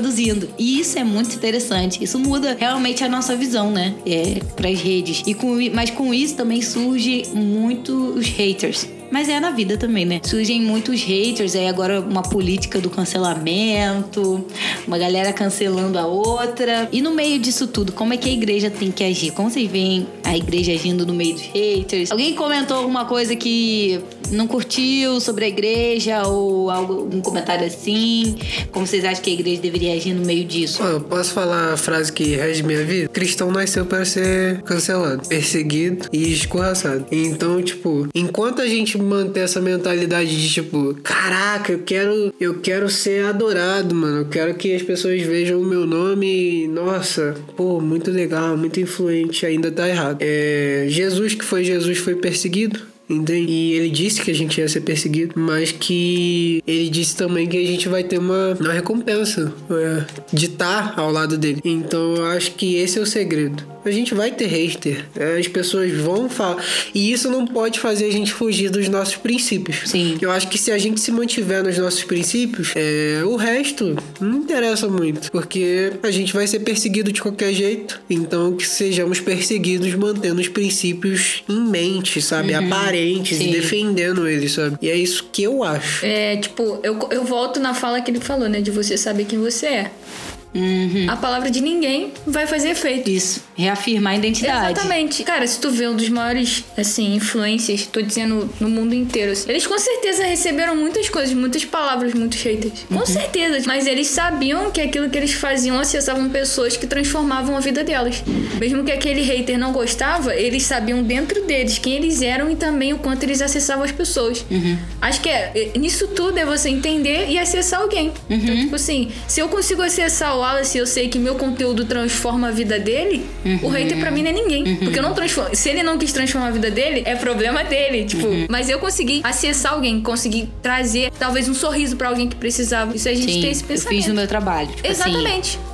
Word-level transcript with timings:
E 0.58 0.80
isso 0.80 0.98
é 0.98 1.04
muito 1.04 1.34
interessante. 1.34 2.02
Isso 2.02 2.18
muda 2.18 2.56
realmente 2.58 3.04
a 3.04 3.08
nossa 3.08 3.36
visão, 3.36 3.70
né? 3.70 3.94
É, 4.06 4.40
pras 4.56 4.80
redes. 4.80 5.22
E 5.26 5.34
com, 5.34 5.56
mas 5.72 5.90
com 5.90 6.12
isso 6.12 6.34
também 6.34 6.62
surge 6.62 7.24
muito 7.34 8.14
os 8.14 8.26
haters. 8.26 8.97
Mas 9.10 9.28
é 9.28 9.40
na 9.40 9.50
vida 9.50 9.76
também, 9.76 10.04
né? 10.04 10.20
Surgem 10.22 10.60
muitos 10.60 11.02
haters, 11.02 11.54
aí 11.54 11.66
agora 11.66 12.00
uma 12.00 12.22
política 12.22 12.80
do 12.80 12.90
cancelamento, 12.90 14.44
uma 14.86 14.98
galera 14.98 15.32
cancelando 15.32 15.98
a 15.98 16.06
outra. 16.06 16.88
E 16.92 17.00
no 17.00 17.12
meio 17.12 17.38
disso 17.38 17.66
tudo, 17.66 17.92
como 17.92 18.12
é 18.12 18.16
que 18.16 18.28
a 18.28 18.32
igreja 18.32 18.70
tem 18.70 18.90
que 18.90 19.04
agir? 19.04 19.30
Como 19.32 19.50
vocês 19.50 19.70
veem 19.70 20.06
a 20.24 20.36
igreja 20.36 20.72
agindo 20.72 21.06
no 21.06 21.14
meio 21.14 21.34
dos 21.34 21.42
haters? 21.42 22.10
Alguém 22.10 22.34
comentou 22.34 22.76
alguma 22.76 23.04
coisa 23.06 23.34
que 23.34 24.00
não 24.30 24.46
curtiu 24.46 25.20
sobre 25.20 25.46
a 25.46 25.48
igreja 25.48 26.26
ou 26.26 26.70
algum 26.70 27.20
comentário 27.20 27.66
assim? 27.66 28.36
Como 28.70 28.86
vocês 28.86 29.04
acham 29.04 29.22
que 29.22 29.30
a 29.30 29.32
igreja 29.32 29.62
deveria 29.62 29.94
agir 29.94 30.12
no 30.12 30.24
meio 30.24 30.44
disso? 30.44 30.82
Eu 30.82 31.00
posso 31.00 31.32
falar 31.32 31.72
a 31.72 31.76
frase 31.76 32.12
que 32.12 32.36
rege 32.36 32.62
minha 32.62 32.84
vida? 32.84 33.08
Cristão 33.08 33.50
nasceu 33.50 33.86
para 33.86 34.04
ser 34.04 34.60
cancelado, 34.62 35.26
perseguido 35.26 36.08
e 36.12 36.32
escorraçado. 36.32 37.06
Então, 37.10 37.62
tipo, 37.62 38.06
enquanto 38.14 38.60
a 38.60 38.66
gente 38.66 38.97
manter 39.00 39.40
essa 39.40 39.60
mentalidade 39.60 40.30
de 40.30 40.52
tipo, 40.52 40.94
caraca, 41.02 41.72
eu 41.72 41.80
quero, 41.80 42.32
eu 42.40 42.60
quero 42.60 42.88
ser 42.88 43.24
adorado, 43.24 43.94
mano. 43.94 44.18
Eu 44.18 44.24
quero 44.26 44.54
que 44.54 44.74
as 44.74 44.82
pessoas 44.82 45.20
vejam 45.22 45.60
o 45.60 45.64
meu 45.64 45.86
nome 45.86 46.64
e, 46.64 46.68
nossa, 46.68 47.34
pô, 47.56 47.80
muito 47.80 48.10
legal, 48.10 48.56
muito 48.56 48.80
influente, 48.80 49.46
ainda 49.46 49.70
tá 49.70 49.88
errado. 49.88 50.18
É, 50.20 50.86
Jesus, 50.88 51.34
que 51.34 51.44
foi 51.44 51.64
Jesus, 51.64 51.98
foi 51.98 52.14
perseguido. 52.14 52.80
entende? 53.08 53.50
E 53.50 53.72
ele 53.72 53.90
disse 53.90 54.20
que 54.20 54.30
a 54.30 54.34
gente 54.34 54.60
ia 54.60 54.68
ser 54.68 54.82
perseguido, 54.82 55.32
mas 55.36 55.72
que 55.72 56.62
ele 56.66 56.88
disse 56.90 57.16
também 57.16 57.46
que 57.48 57.56
a 57.56 57.66
gente 57.66 57.88
vai 57.88 58.04
ter 58.04 58.18
uma, 58.18 58.56
uma 58.60 58.72
recompensa 58.72 59.52
é, 59.70 60.04
de 60.32 60.46
estar 60.46 60.94
ao 60.98 61.10
lado 61.10 61.38
dele. 61.38 61.60
Então 61.64 62.16
eu 62.16 62.26
acho 62.26 62.52
que 62.52 62.76
esse 62.76 62.98
é 62.98 63.02
o 63.02 63.06
segredo. 63.06 63.64
A 63.84 63.90
gente 63.90 64.14
vai 64.14 64.30
ter 64.30 64.46
hater, 64.46 65.06
é, 65.16 65.38
as 65.38 65.48
pessoas 65.48 65.92
vão 65.92 66.28
falar. 66.28 66.62
E 66.94 67.12
isso 67.12 67.30
não 67.30 67.46
pode 67.46 67.78
fazer 67.78 68.06
a 68.06 68.12
gente 68.12 68.32
fugir 68.32 68.70
dos 68.70 68.88
nossos 68.88 69.16
princípios. 69.16 69.82
Sim. 69.86 70.18
Eu 70.20 70.30
acho 70.30 70.48
que 70.48 70.58
se 70.58 70.70
a 70.70 70.78
gente 70.78 71.00
se 71.00 71.10
mantiver 71.10 71.62
nos 71.62 71.78
nossos 71.78 72.04
princípios, 72.04 72.72
é, 72.74 73.22
o 73.24 73.36
resto 73.36 73.96
não 74.20 74.38
interessa 74.38 74.88
muito, 74.88 75.30
porque 75.30 75.92
a 76.02 76.10
gente 76.10 76.32
vai 76.32 76.46
ser 76.46 76.60
perseguido 76.60 77.12
de 77.12 77.22
qualquer 77.22 77.52
jeito. 77.52 78.00
Então 78.08 78.56
que 78.56 78.66
sejamos 78.66 79.20
perseguidos 79.20 79.94
mantendo 79.94 80.40
os 80.40 80.48
princípios 80.48 81.42
em 81.48 81.60
mente, 81.60 82.20
sabe? 82.20 82.54
Aparentes 82.54 83.38
Sim. 83.38 83.48
e 83.48 83.52
defendendo 83.52 84.28
eles, 84.28 84.52
sabe? 84.52 84.76
E 84.82 84.90
é 84.90 84.96
isso 84.96 85.28
que 85.32 85.42
eu 85.42 85.62
acho. 85.62 86.04
É, 86.04 86.36
tipo, 86.36 86.80
eu, 86.82 86.98
eu 87.10 87.24
volto 87.24 87.60
na 87.60 87.74
fala 87.74 88.00
que 88.00 88.10
ele 88.10 88.20
falou, 88.20 88.48
né? 88.48 88.60
De 88.60 88.70
você 88.70 88.96
saber 88.96 89.24
quem 89.24 89.38
você 89.38 89.66
é. 89.66 89.90
A 91.08 91.16
palavra 91.16 91.50
de 91.50 91.60
ninguém 91.60 92.12
vai 92.26 92.46
fazer 92.46 92.70
efeito. 92.70 93.10
Isso. 93.10 93.42
Reafirmar 93.56 94.14
a 94.14 94.16
identidade. 94.16 94.72
Exatamente. 94.72 95.22
Cara, 95.22 95.46
se 95.46 95.58
tu 95.60 95.70
vê 95.70 95.88
um 95.88 95.96
dos 95.96 96.08
maiores, 96.08 96.64
assim, 96.76 97.14
influências, 97.14 97.86
tô 97.86 98.00
dizendo 98.00 98.48
no 98.60 98.68
mundo 98.68 98.94
inteiro, 98.94 99.32
assim, 99.32 99.48
eles 99.50 99.66
com 99.66 99.78
certeza 99.78 100.24
receberam 100.24 100.74
muitas 100.76 101.08
coisas, 101.08 101.34
muitas 101.34 101.64
palavras, 101.64 102.14
muitos 102.14 102.40
haters. 102.42 102.86
Com 102.88 103.04
certeza. 103.04 103.62
Mas 103.66 103.86
eles 103.86 104.08
sabiam 104.08 104.70
que 104.70 104.80
aquilo 104.80 105.10
que 105.10 105.18
eles 105.18 105.32
faziam 105.32 105.78
acessavam 105.78 106.28
pessoas 106.28 106.76
que 106.76 106.86
transformavam 106.86 107.56
a 107.56 107.60
vida 107.60 107.84
delas. 107.84 108.22
Mesmo 108.58 108.84
que 108.84 108.92
aquele 108.92 109.22
hater 109.22 109.58
não 109.58 109.72
gostava, 109.72 110.34
eles 110.34 110.64
sabiam 110.64 111.02
dentro 111.02 111.44
deles 111.44 111.78
quem 111.78 111.94
eles 111.94 112.22
eram 112.22 112.50
e 112.50 112.56
também 112.56 112.92
o 112.92 112.98
quanto 112.98 113.22
eles 113.22 113.42
acessavam 113.42 113.84
as 113.84 113.92
pessoas. 113.92 114.44
Acho 115.00 115.20
que 115.20 115.28
é, 115.28 115.72
nisso 115.76 116.08
tudo 116.08 116.38
é 116.38 116.44
você 116.44 116.68
entender 116.68 117.28
e 117.28 117.38
acessar 117.38 117.80
alguém. 117.80 118.12
Então, 118.28 118.56
tipo 118.56 118.74
assim, 118.76 119.10
se 119.26 119.40
eu 119.40 119.48
consigo 119.48 119.82
acessar 119.82 120.37
Wallace 120.38 120.76
e 120.78 120.80
eu 120.80 120.86
sei 120.86 121.08
que 121.08 121.18
meu 121.18 121.34
conteúdo 121.34 121.84
transforma 121.84 122.48
a 122.48 122.50
vida 122.50 122.78
dele, 122.78 123.24
o 123.62 123.68
hater 123.68 123.98
pra 123.98 124.10
mim 124.10 124.22
não 124.22 124.30
é 124.30 124.32
ninguém. 124.32 124.76
Porque 124.76 124.98
eu 124.98 125.02
não 125.02 125.14
transformo. 125.14 125.54
Se 125.54 125.68
ele 125.68 125.82
não 125.82 125.98
quis 125.98 126.12
transformar 126.12 126.48
a 126.48 126.50
vida 126.50 126.70
dele, 126.70 127.02
é 127.04 127.14
problema 127.14 127.64
dele. 127.64 128.04
Tipo, 128.04 128.28
mas 128.48 128.68
eu 128.68 128.78
consegui 128.78 129.20
acessar 129.24 129.72
alguém, 129.74 130.00
consegui 130.00 130.48
trazer 130.62 131.10
talvez 131.18 131.48
um 131.48 131.54
sorriso 131.54 131.96
pra 131.96 132.08
alguém 132.08 132.28
que 132.28 132.36
precisava. 132.36 132.94
Isso 132.94 133.08
a 133.08 133.14
gente 133.14 133.32
Sim, 133.32 133.40
tem 133.40 133.50
esse 133.50 133.62
eu 133.62 133.68
pensamento. 133.68 133.96
fiz 133.96 134.06
no 134.08 134.14
meu 134.14 134.26
trabalho. 134.26 134.68
Tipo 134.68 134.88
assim, 134.88 135.12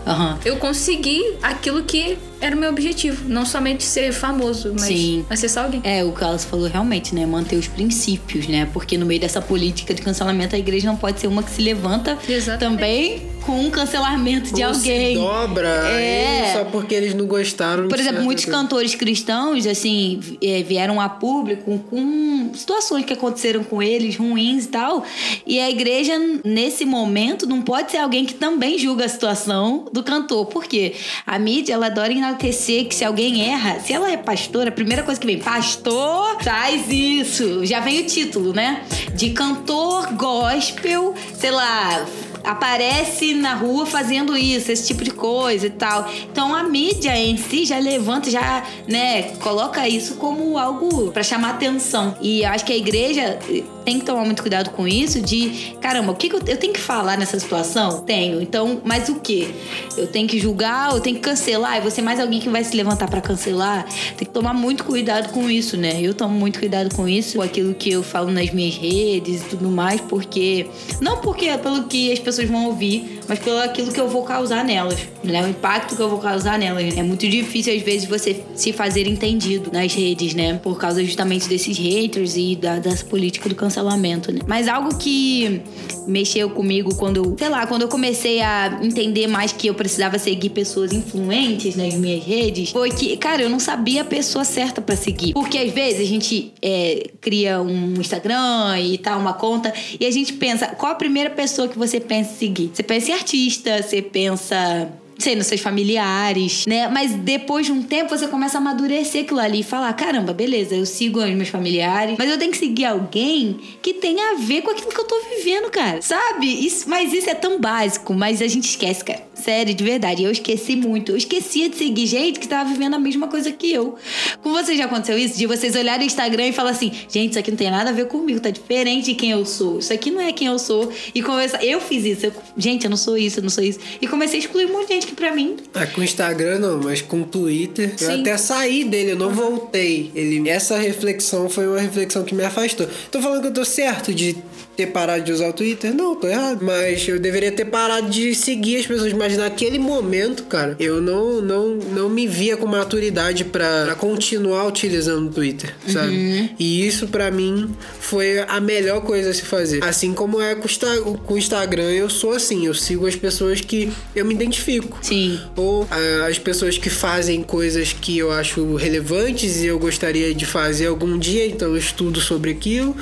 Aham. 0.06 0.38
Eu 0.44 0.56
consegui 0.56 1.22
aquilo 1.42 1.82
que 1.82 2.18
era 2.40 2.54
o 2.54 2.58
meu 2.58 2.68
objetivo. 2.70 3.26
Não 3.28 3.46
somente 3.46 3.82
ser 3.84 4.12
famoso, 4.12 4.70
mas 4.74 4.82
Sim. 4.88 5.24
acessar 5.30 5.64
alguém. 5.64 5.80
É, 5.82 6.04
o 6.04 6.12
que 6.12 6.22
ela 6.22 6.38
falou 6.38 6.68
realmente, 6.68 7.14
né? 7.14 7.24
Manter 7.24 7.56
os 7.56 7.68
princípios, 7.68 8.46
né? 8.46 8.68
Porque 8.72 8.98
no 8.98 9.06
meio 9.06 9.20
dessa 9.20 9.40
política 9.40 9.94
de 9.94 10.02
cancelamento, 10.02 10.54
a 10.54 10.58
igreja 10.58 10.86
não 10.86 10.96
pode 10.96 11.20
ser 11.20 11.26
uma 11.26 11.42
que 11.42 11.50
se 11.50 11.62
levanta 11.62 12.18
Exatamente. 12.28 12.58
também 12.78 13.34
com 13.46 13.60
um 13.60 13.70
cancelamento 13.70 14.54
de 14.54 14.62
Ou 14.62 14.70
alguém. 14.70 15.14
Se 15.16 15.20
dobra 15.22 15.68
É. 15.68 16.52
só 16.54 16.64
porque 16.64 16.94
eles 16.94 17.14
não 17.14 17.26
gostaram. 17.26 17.88
Por 17.88 17.96
de 17.96 18.02
exemplo, 18.02 18.22
muitos 18.22 18.44
coisa. 18.46 18.58
cantores 18.58 18.94
cristãos, 18.94 19.66
assim, 19.66 20.18
eh, 20.42 20.62
vieram 20.62 20.98
a 21.00 21.08
público 21.10 21.78
com 21.90 22.50
situações 22.54 23.04
que 23.04 23.12
aconteceram 23.12 23.62
com 23.62 23.82
eles, 23.82 24.16
ruins 24.16 24.64
e 24.64 24.68
tal. 24.68 25.04
E 25.46 25.60
a 25.60 25.70
igreja, 25.70 26.12
nesse 26.42 26.84
momento, 26.86 27.46
não 27.46 27.60
pode 27.60 27.90
ser 27.90 27.98
alguém 27.98 28.24
que 28.24 28.34
também 28.34 28.78
julga 28.78 29.04
a 29.04 29.08
situação 29.08 29.86
do 29.94 30.02
cantor. 30.02 30.46
Por 30.46 30.64
quê? 30.64 30.96
A 31.24 31.38
mídia, 31.38 31.74
ela 31.74 31.86
adora 31.86 32.12
enaltecer 32.12 32.88
que 32.88 32.94
se 32.94 33.04
alguém 33.04 33.48
erra, 33.48 33.78
se 33.78 33.92
ela 33.92 34.10
é 34.10 34.16
pastora, 34.16 34.70
a 34.70 34.72
primeira 34.72 35.04
coisa 35.04 35.20
que 35.20 35.26
vem, 35.26 35.38
pastor, 35.38 36.42
faz 36.42 36.90
isso. 36.90 37.64
Já 37.64 37.78
vem 37.78 38.00
o 38.00 38.04
título, 38.04 38.52
né? 38.52 38.82
De 39.14 39.30
cantor 39.30 40.12
gospel, 40.14 41.14
sei 41.38 41.52
lá, 41.52 42.04
aparece 42.42 43.34
na 43.34 43.54
rua 43.54 43.86
fazendo 43.86 44.36
isso, 44.36 44.72
esse 44.72 44.88
tipo 44.88 45.04
de 45.04 45.12
coisa 45.12 45.68
e 45.68 45.70
tal. 45.70 46.10
Então 46.30 46.52
a 46.52 46.64
mídia 46.64 47.16
em 47.16 47.36
si 47.36 47.64
já 47.64 47.78
levanta, 47.78 48.28
já, 48.28 48.64
né, 48.88 49.22
coloca 49.40 49.88
isso 49.88 50.16
como 50.16 50.58
algo 50.58 51.12
pra 51.12 51.22
chamar 51.22 51.50
atenção. 51.50 52.16
E 52.20 52.42
eu 52.42 52.48
acho 52.50 52.64
que 52.64 52.72
a 52.72 52.76
igreja 52.76 53.38
tem 53.84 53.98
que 53.98 54.04
tomar 54.04 54.24
muito 54.24 54.42
cuidado 54.42 54.70
com 54.70 54.88
isso 54.88 55.20
de, 55.20 55.76
caramba, 55.80 56.12
o 56.12 56.16
que, 56.16 56.28
que 56.28 56.36
eu, 56.36 56.40
eu 56.46 56.56
tenho 56.56 56.72
que 56.72 56.80
falar 56.80 57.18
nessa 57.18 57.38
situação? 57.38 58.00
Tenho. 58.00 58.40
Então, 58.40 58.80
mas 58.84 59.08
o 59.08 59.16
que? 59.16 59.54
Eu 59.96 60.06
tenho 60.06 60.26
que 60.26 60.38
julgar, 60.38 60.92
eu 60.92 61.00
tenho 61.00 61.16
que 61.16 61.22
cancelar, 61.22 61.78
e 61.78 61.80
você 61.80 62.00
mais 62.00 62.18
alguém 62.18 62.40
que 62.40 62.48
vai 62.48 62.64
se 62.64 62.76
levantar 62.76 63.08
pra 63.08 63.20
cancelar? 63.20 63.86
Tem 64.16 64.26
que 64.26 64.32
tomar 64.32 64.54
muito 64.54 64.84
cuidado 64.84 65.30
com 65.30 65.50
isso, 65.50 65.76
né? 65.76 66.00
Eu 66.00 66.14
tomo 66.14 66.38
muito 66.38 66.58
cuidado 66.58 66.94
com 66.94 67.06
isso, 67.08 67.36
com 67.36 67.42
aquilo 67.42 67.74
que 67.74 67.90
eu 67.90 68.02
falo 68.02 68.30
nas 68.30 68.50
minhas 68.50 68.74
redes 68.74 69.42
e 69.42 69.44
tudo 69.44 69.68
mais, 69.68 70.00
porque 70.00 70.66
não 71.00 71.18
porque 71.18 71.46
é 71.46 71.58
pelo 71.58 71.84
que 71.84 72.12
as 72.12 72.18
pessoas 72.18 72.48
vão 72.48 72.66
ouvir, 72.66 73.20
mas 73.28 73.38
pelo 73.38 73.58
aquilo 73.58 73.92
que 73.92 74.00
eu 74.00 74.08
vou 74.08 74.22
causar 74.22 74.64
nelas, 74.64 74.98
né? 75.22 75.42
O 75.44 75.48
impacto 75.48 75.96
que 75.96 76.02
eu 76.02 76.08
vou 76.08 76.18
causar 76.18 76.58
nelas. 76.58 76.96
É 76.96 77.02
muito 77.02 77.28
difícil 77.28 77.74
às 77.74 77.82
vezes 77.82 78.08
você 78.08 78.42
se 78.54 78.72
fazer 78.72 79.06
entendido 79.06 79.70
nas 79.72 79.92
redes, 79.94 80.34
né? 80.34 80.54
Por 80.62 80.78
causa 80.78 81.04
justamente 81.04 81.48
desses 81.48 81.76
haters 81.76 82.36
e 82.36 82.56
da, 82.56 82.78
dessa 82.78 83.04
política 83.04 83.48
do 83.48 83.54
cancelamento, 83.54 84.32
né? 84.32 84.40
Mas 84.46 84.68
algo 84.68 84.96
que 84.96 85.62
mexeu 86.06 86.50
comigo 86.50 86.94
quando 86.94 87.16
eu, 87.16 87.36
sei 87.38 87.48
lá, 87.48 87.66
quando 87.66 87.82
eu 87.82 87.88
comecei 87.88 88.40
a 88.40 88.80
entender 88.82 89.26
mais 89.26 89.52
que 89.52 89.66
eu 89.66 89.74
precisava 89.74 90.18
seguir 90.18 90.50
pessoas 90.50 90.92
influentes 90.92 91.76
nas 91.76 91.94
minhas 91.94 92.24
redes, 92.24 92.70
foi 92.70 92.90
que, 92.90 93.16
cara, 93.16 93.42
eu 93.42 93.50
não 93.50 93.58
sabia 93.58 94.02
a 94.02 94.04
pessoa 94.04 94.44
certa 94.44 94.80
pra 94.80 94.96
seguir. 94.96 95.32
Porque 95.32 95.58
às 95.58 95.72
vezes 95.72 96.00
a 96.00 96.04
gente 96.04 96.52
é, 96.60 97.08
cria 97.20 97.60
um 97.60 97.94
Instagram 98.00 98.78
e 98.80 98.98
tal, 98.98 99.18
uma 99.18 99.32
conta, 99.32 99.72
e 99.98 100.04
a 100.06 100.10
gente 100.10 100.34
pensa, 100.34 100.66
qual 100.68 100.92
a 100.92 100.94
primeira 100.94 101.30
pessoa 101.30 101.68
que 101.68 101.78
você 101.78 101.98
pensa 102.00 102.32
em 102.32 102.36
seguir? 102.36 102.70
Você 102.72 102.82
pensa 102.82 103.10
em 103.10 103.13
artista, 103.14 103.82
você 103.82 104.02
pensa 104.02 104.92
sei, 105.18 105.36
nos 105.36 105.46
seus 105.46 105.60
familiares, 105.60 106.66
né? 106.66 106.88
Mas 106.88 107.12
depois 107.12 107.66
de 107.66 107.72
um 107.72 107.82
tempo 107.82 108.16
você 108.16 108.26
começa 108.26 108.58
a 108.58 108.60
amadurecer 108.60 109.22
aquilo 109.22 109.40
ali 109.40 109.60
e 109.60 109.62
falar: 109.62 109.92
caramba, 109.92 110.32
beleza, 110.32 110.74
eu 110.74 110.86
sigo 110.86 111.20
os 111.20 111.30
meus 111.30 111.48
familiares, 111.48 112.16
mas 112.18 112.28
eu 112.28 112.38
tenho 112.38 112.50
que 112.50 112.58
seguir 112.58 112.84
alguém 112.84 113.58
que 113.82 113.94
tenha 113.94 114.32
a 114.32 114.34
ver 114.34 114.62
com 114.62 114.70
aquilo 114.70 114.90
que 114.90 115.00
eu 115.00 115.04
tô 115.04 115.16
vivendo, 115.36 115.70
cara. 115.70 116.02
Sabe? 116.02 116.46
Isso, 116.46 116.88
mas 116.88 117.12
isso 117.12 117.30
é 117.30 117.34
tão 117.34 117.60
básico, 117.60 118.14
mas 118.14 118.42
a 118.42 118.46
gente 118.46 118.64
esquece, 118.64 119.04
cara. 119.04 119.22
Sério, 119.34 119.74
de 119.74 119.84
verdade. 119.84 120.22
Eu 120.22 120.30
esqueci 120.30 120.76
muito. 120.76 121.12
Eu 121.12 121.16
esquecia 121.16 121.68
de 121.68 121.76
seguir 121.76 122.06
gente 122.06 122.38
que 122.38 122.48
tava 122.48 122.68
vivendo 122.70 122.94
a 122.94 122.98
mesma 122.98 123.28
coisa 123.28 123.50
que 123.50 123.72
eu. 123.72 123.96
Com 124.42 124.52
vocês 124.52 124.78
já 124.78 124.84
aconteceu 124.84 125.18
isso? 125.18 125.36
De 125.36 125.46
vocês 125.46 125.74
olharem 125.74 126.04
o 126.04 126.06
Instagram 126.06 126.48
e 126.48 126.52
falar 126.52 126.70
assim: 126.70 126.90
gente, 127.08 127.30
isso 127.30 127.38
aqui 127.38 127.50
não 127.50 127.58
tem 127.58 127.70
nada 127.70 127.90
a 127.90 127.92
ver 127.92 128.06
comigo, 128.06 128.40
tá 128.40 128.50
diferente 128.50 129.06
de 129.06 129.14
quem 129.14 129.30
eu 129.30 129.44
sou. 129.44 129.78
Isso 129.78 129.92
aqui 129.92 130.10
não 130.10 130.20
é 130.20 130.32
quem 130.32 130.48
eu 130.48 130.58
sou. 130.58 130.90
E 131.14 131.22
começar. 131.22 131.64
Eu 131.64 131.80
fiz 131.80 132.04
isso. 132.04 132.26
Eu, 132.26 132.32
gente, 132.56 132.84
eu 132.84 132.90
não 132.90 132.96
sou 132.96 133.16
isso, 133.16 133.40
eu 133.40 133.42
não 133.42 133.50
sou 133.50 133.64
isso. 133.64 133.78
E 134.00 134.06
comecei 134.06 134.38
a 134.38 134.42
excluir 134.42 134.66
de 134.66 134.94
gente 134.94 135.03
que 135.04 135.14
pra 135.14 135.34
mim. 135.34 135.56
Ah, 135.72 135.86
com 135.86 136.00
o 136.00 136.04
Instagram 136.04 136.58
não, 136.58 136.80
mas 136.80 137.00
com 137.00 137.22
o 137.22 137.24
Twitter. 137.24 137.92
Eu 138.00 138.08
Sim. 138.08 138.20
até 138.20 138.36
saí 138.36 138.84
dele, 138.84 139.12
eu 139.12 139.16
não 139.16 139.30
voltei. 139.30 140.10
Ele, 140.14 140.48
essa 140.48 140.76
reflexão 140.78 141.48
foi 141.48 141.66
uma 141.66 141.80
reflexão 141.80 142.24
que 142.24 142.34
me 142.34 142.44
afastou. 142.44 142.88
Tô 143.10 143.20
falando 143.20 143.42
que 143.42 143.48
eu 143.48 143.54
tô 143.54 143.64
certo 143.64 144.14
de 144.14 144.36
ter 144.76 144.86
parado 144.86 145.24
de 145.24 145.32
usar 145.32 145.48
o 145.48 145.52
Twitter? 145.52 145.94
Não, 145.94 146.14
tô 146.14 146.28
errado. 146.28 146.60
Mas 146.62 147.06
eu 147.08 147.18
deveria 147.18 147.52
ter 147.52 147.64
parado 147.64 148.08
de 148.08 148.34
seguir 148.34 148.76
as 148.76 148.86
pessoas. 148.86 149.12
Mas 149.12 149.36
naquele 149.36 149.78
momento, 149.78 150.44
cara, 150.44 150.76
eu 150.78 151.00
não, 151.00 151.40
não, 151.40 151.74
não 151.76 152.08
me 152.08 152.26
via 152.26 152.56
com 152.56 152.66
maturidade 152.66 153.44
pra, 153.44 153.84
pra 153.84 153.94
continuar 153.94 154.66
utilizando 154.66 155.28
o 155.28 155.32
Twitter, 155.32 155.74
sabe? 155.86 156.54
E 156.58 156.86
isso 156.86 157.08
pra 157.08 157.30
mim 157.30 157.74
foi 158.00 158.40
a 158.40 158.60
melhor 158.60 159.00
coisa 159.02 159.30
a 159.30 159.34
se 159.34 159.42
fazer. 159.42 159.82
Assim 159.84 160.12
como 160.12 160.40
é 160.40 160.54
com 160.54 160.68
o, 161.34 161.38
Instagram, 161.38 161.90
eu 161.90 162.10
sou 162.10 162.32
assim. 162.32 162.66
Eu 162.66 162.74
sigo 162.74 163.06
as 163.06 163.16
pessoas 163.16 163.60
que 163.60 163.92
eu 164.14 164.24
me 164.24 164.34
identifico. 164.34 164.98
Sim. 165.02 165.40
Ou 165.56 165.86
ah, 165.90 166.26
as 166.28 166.38
pessoas 166.38 166.78
que 166.78 166.90
fazem 166.90 167.42
coisas 167.42 167.92
que 167.92 168.18
eu 168.18 168.30
acho 168.32 168.74
relevantes 168.74 169.62
e 169.62 169.66
eu 169.66 169.78
gostaria 169.78 170.34
de 170.34 170.46
fazer 170.46 170.86
algum 170.86 171.18
dia, 171.18 171.46
então 171.46 171.68
eu 171.68 171.76
estudo 171.76 172.20
sobre 172.20 172.50
aquilo. 172.50 172.96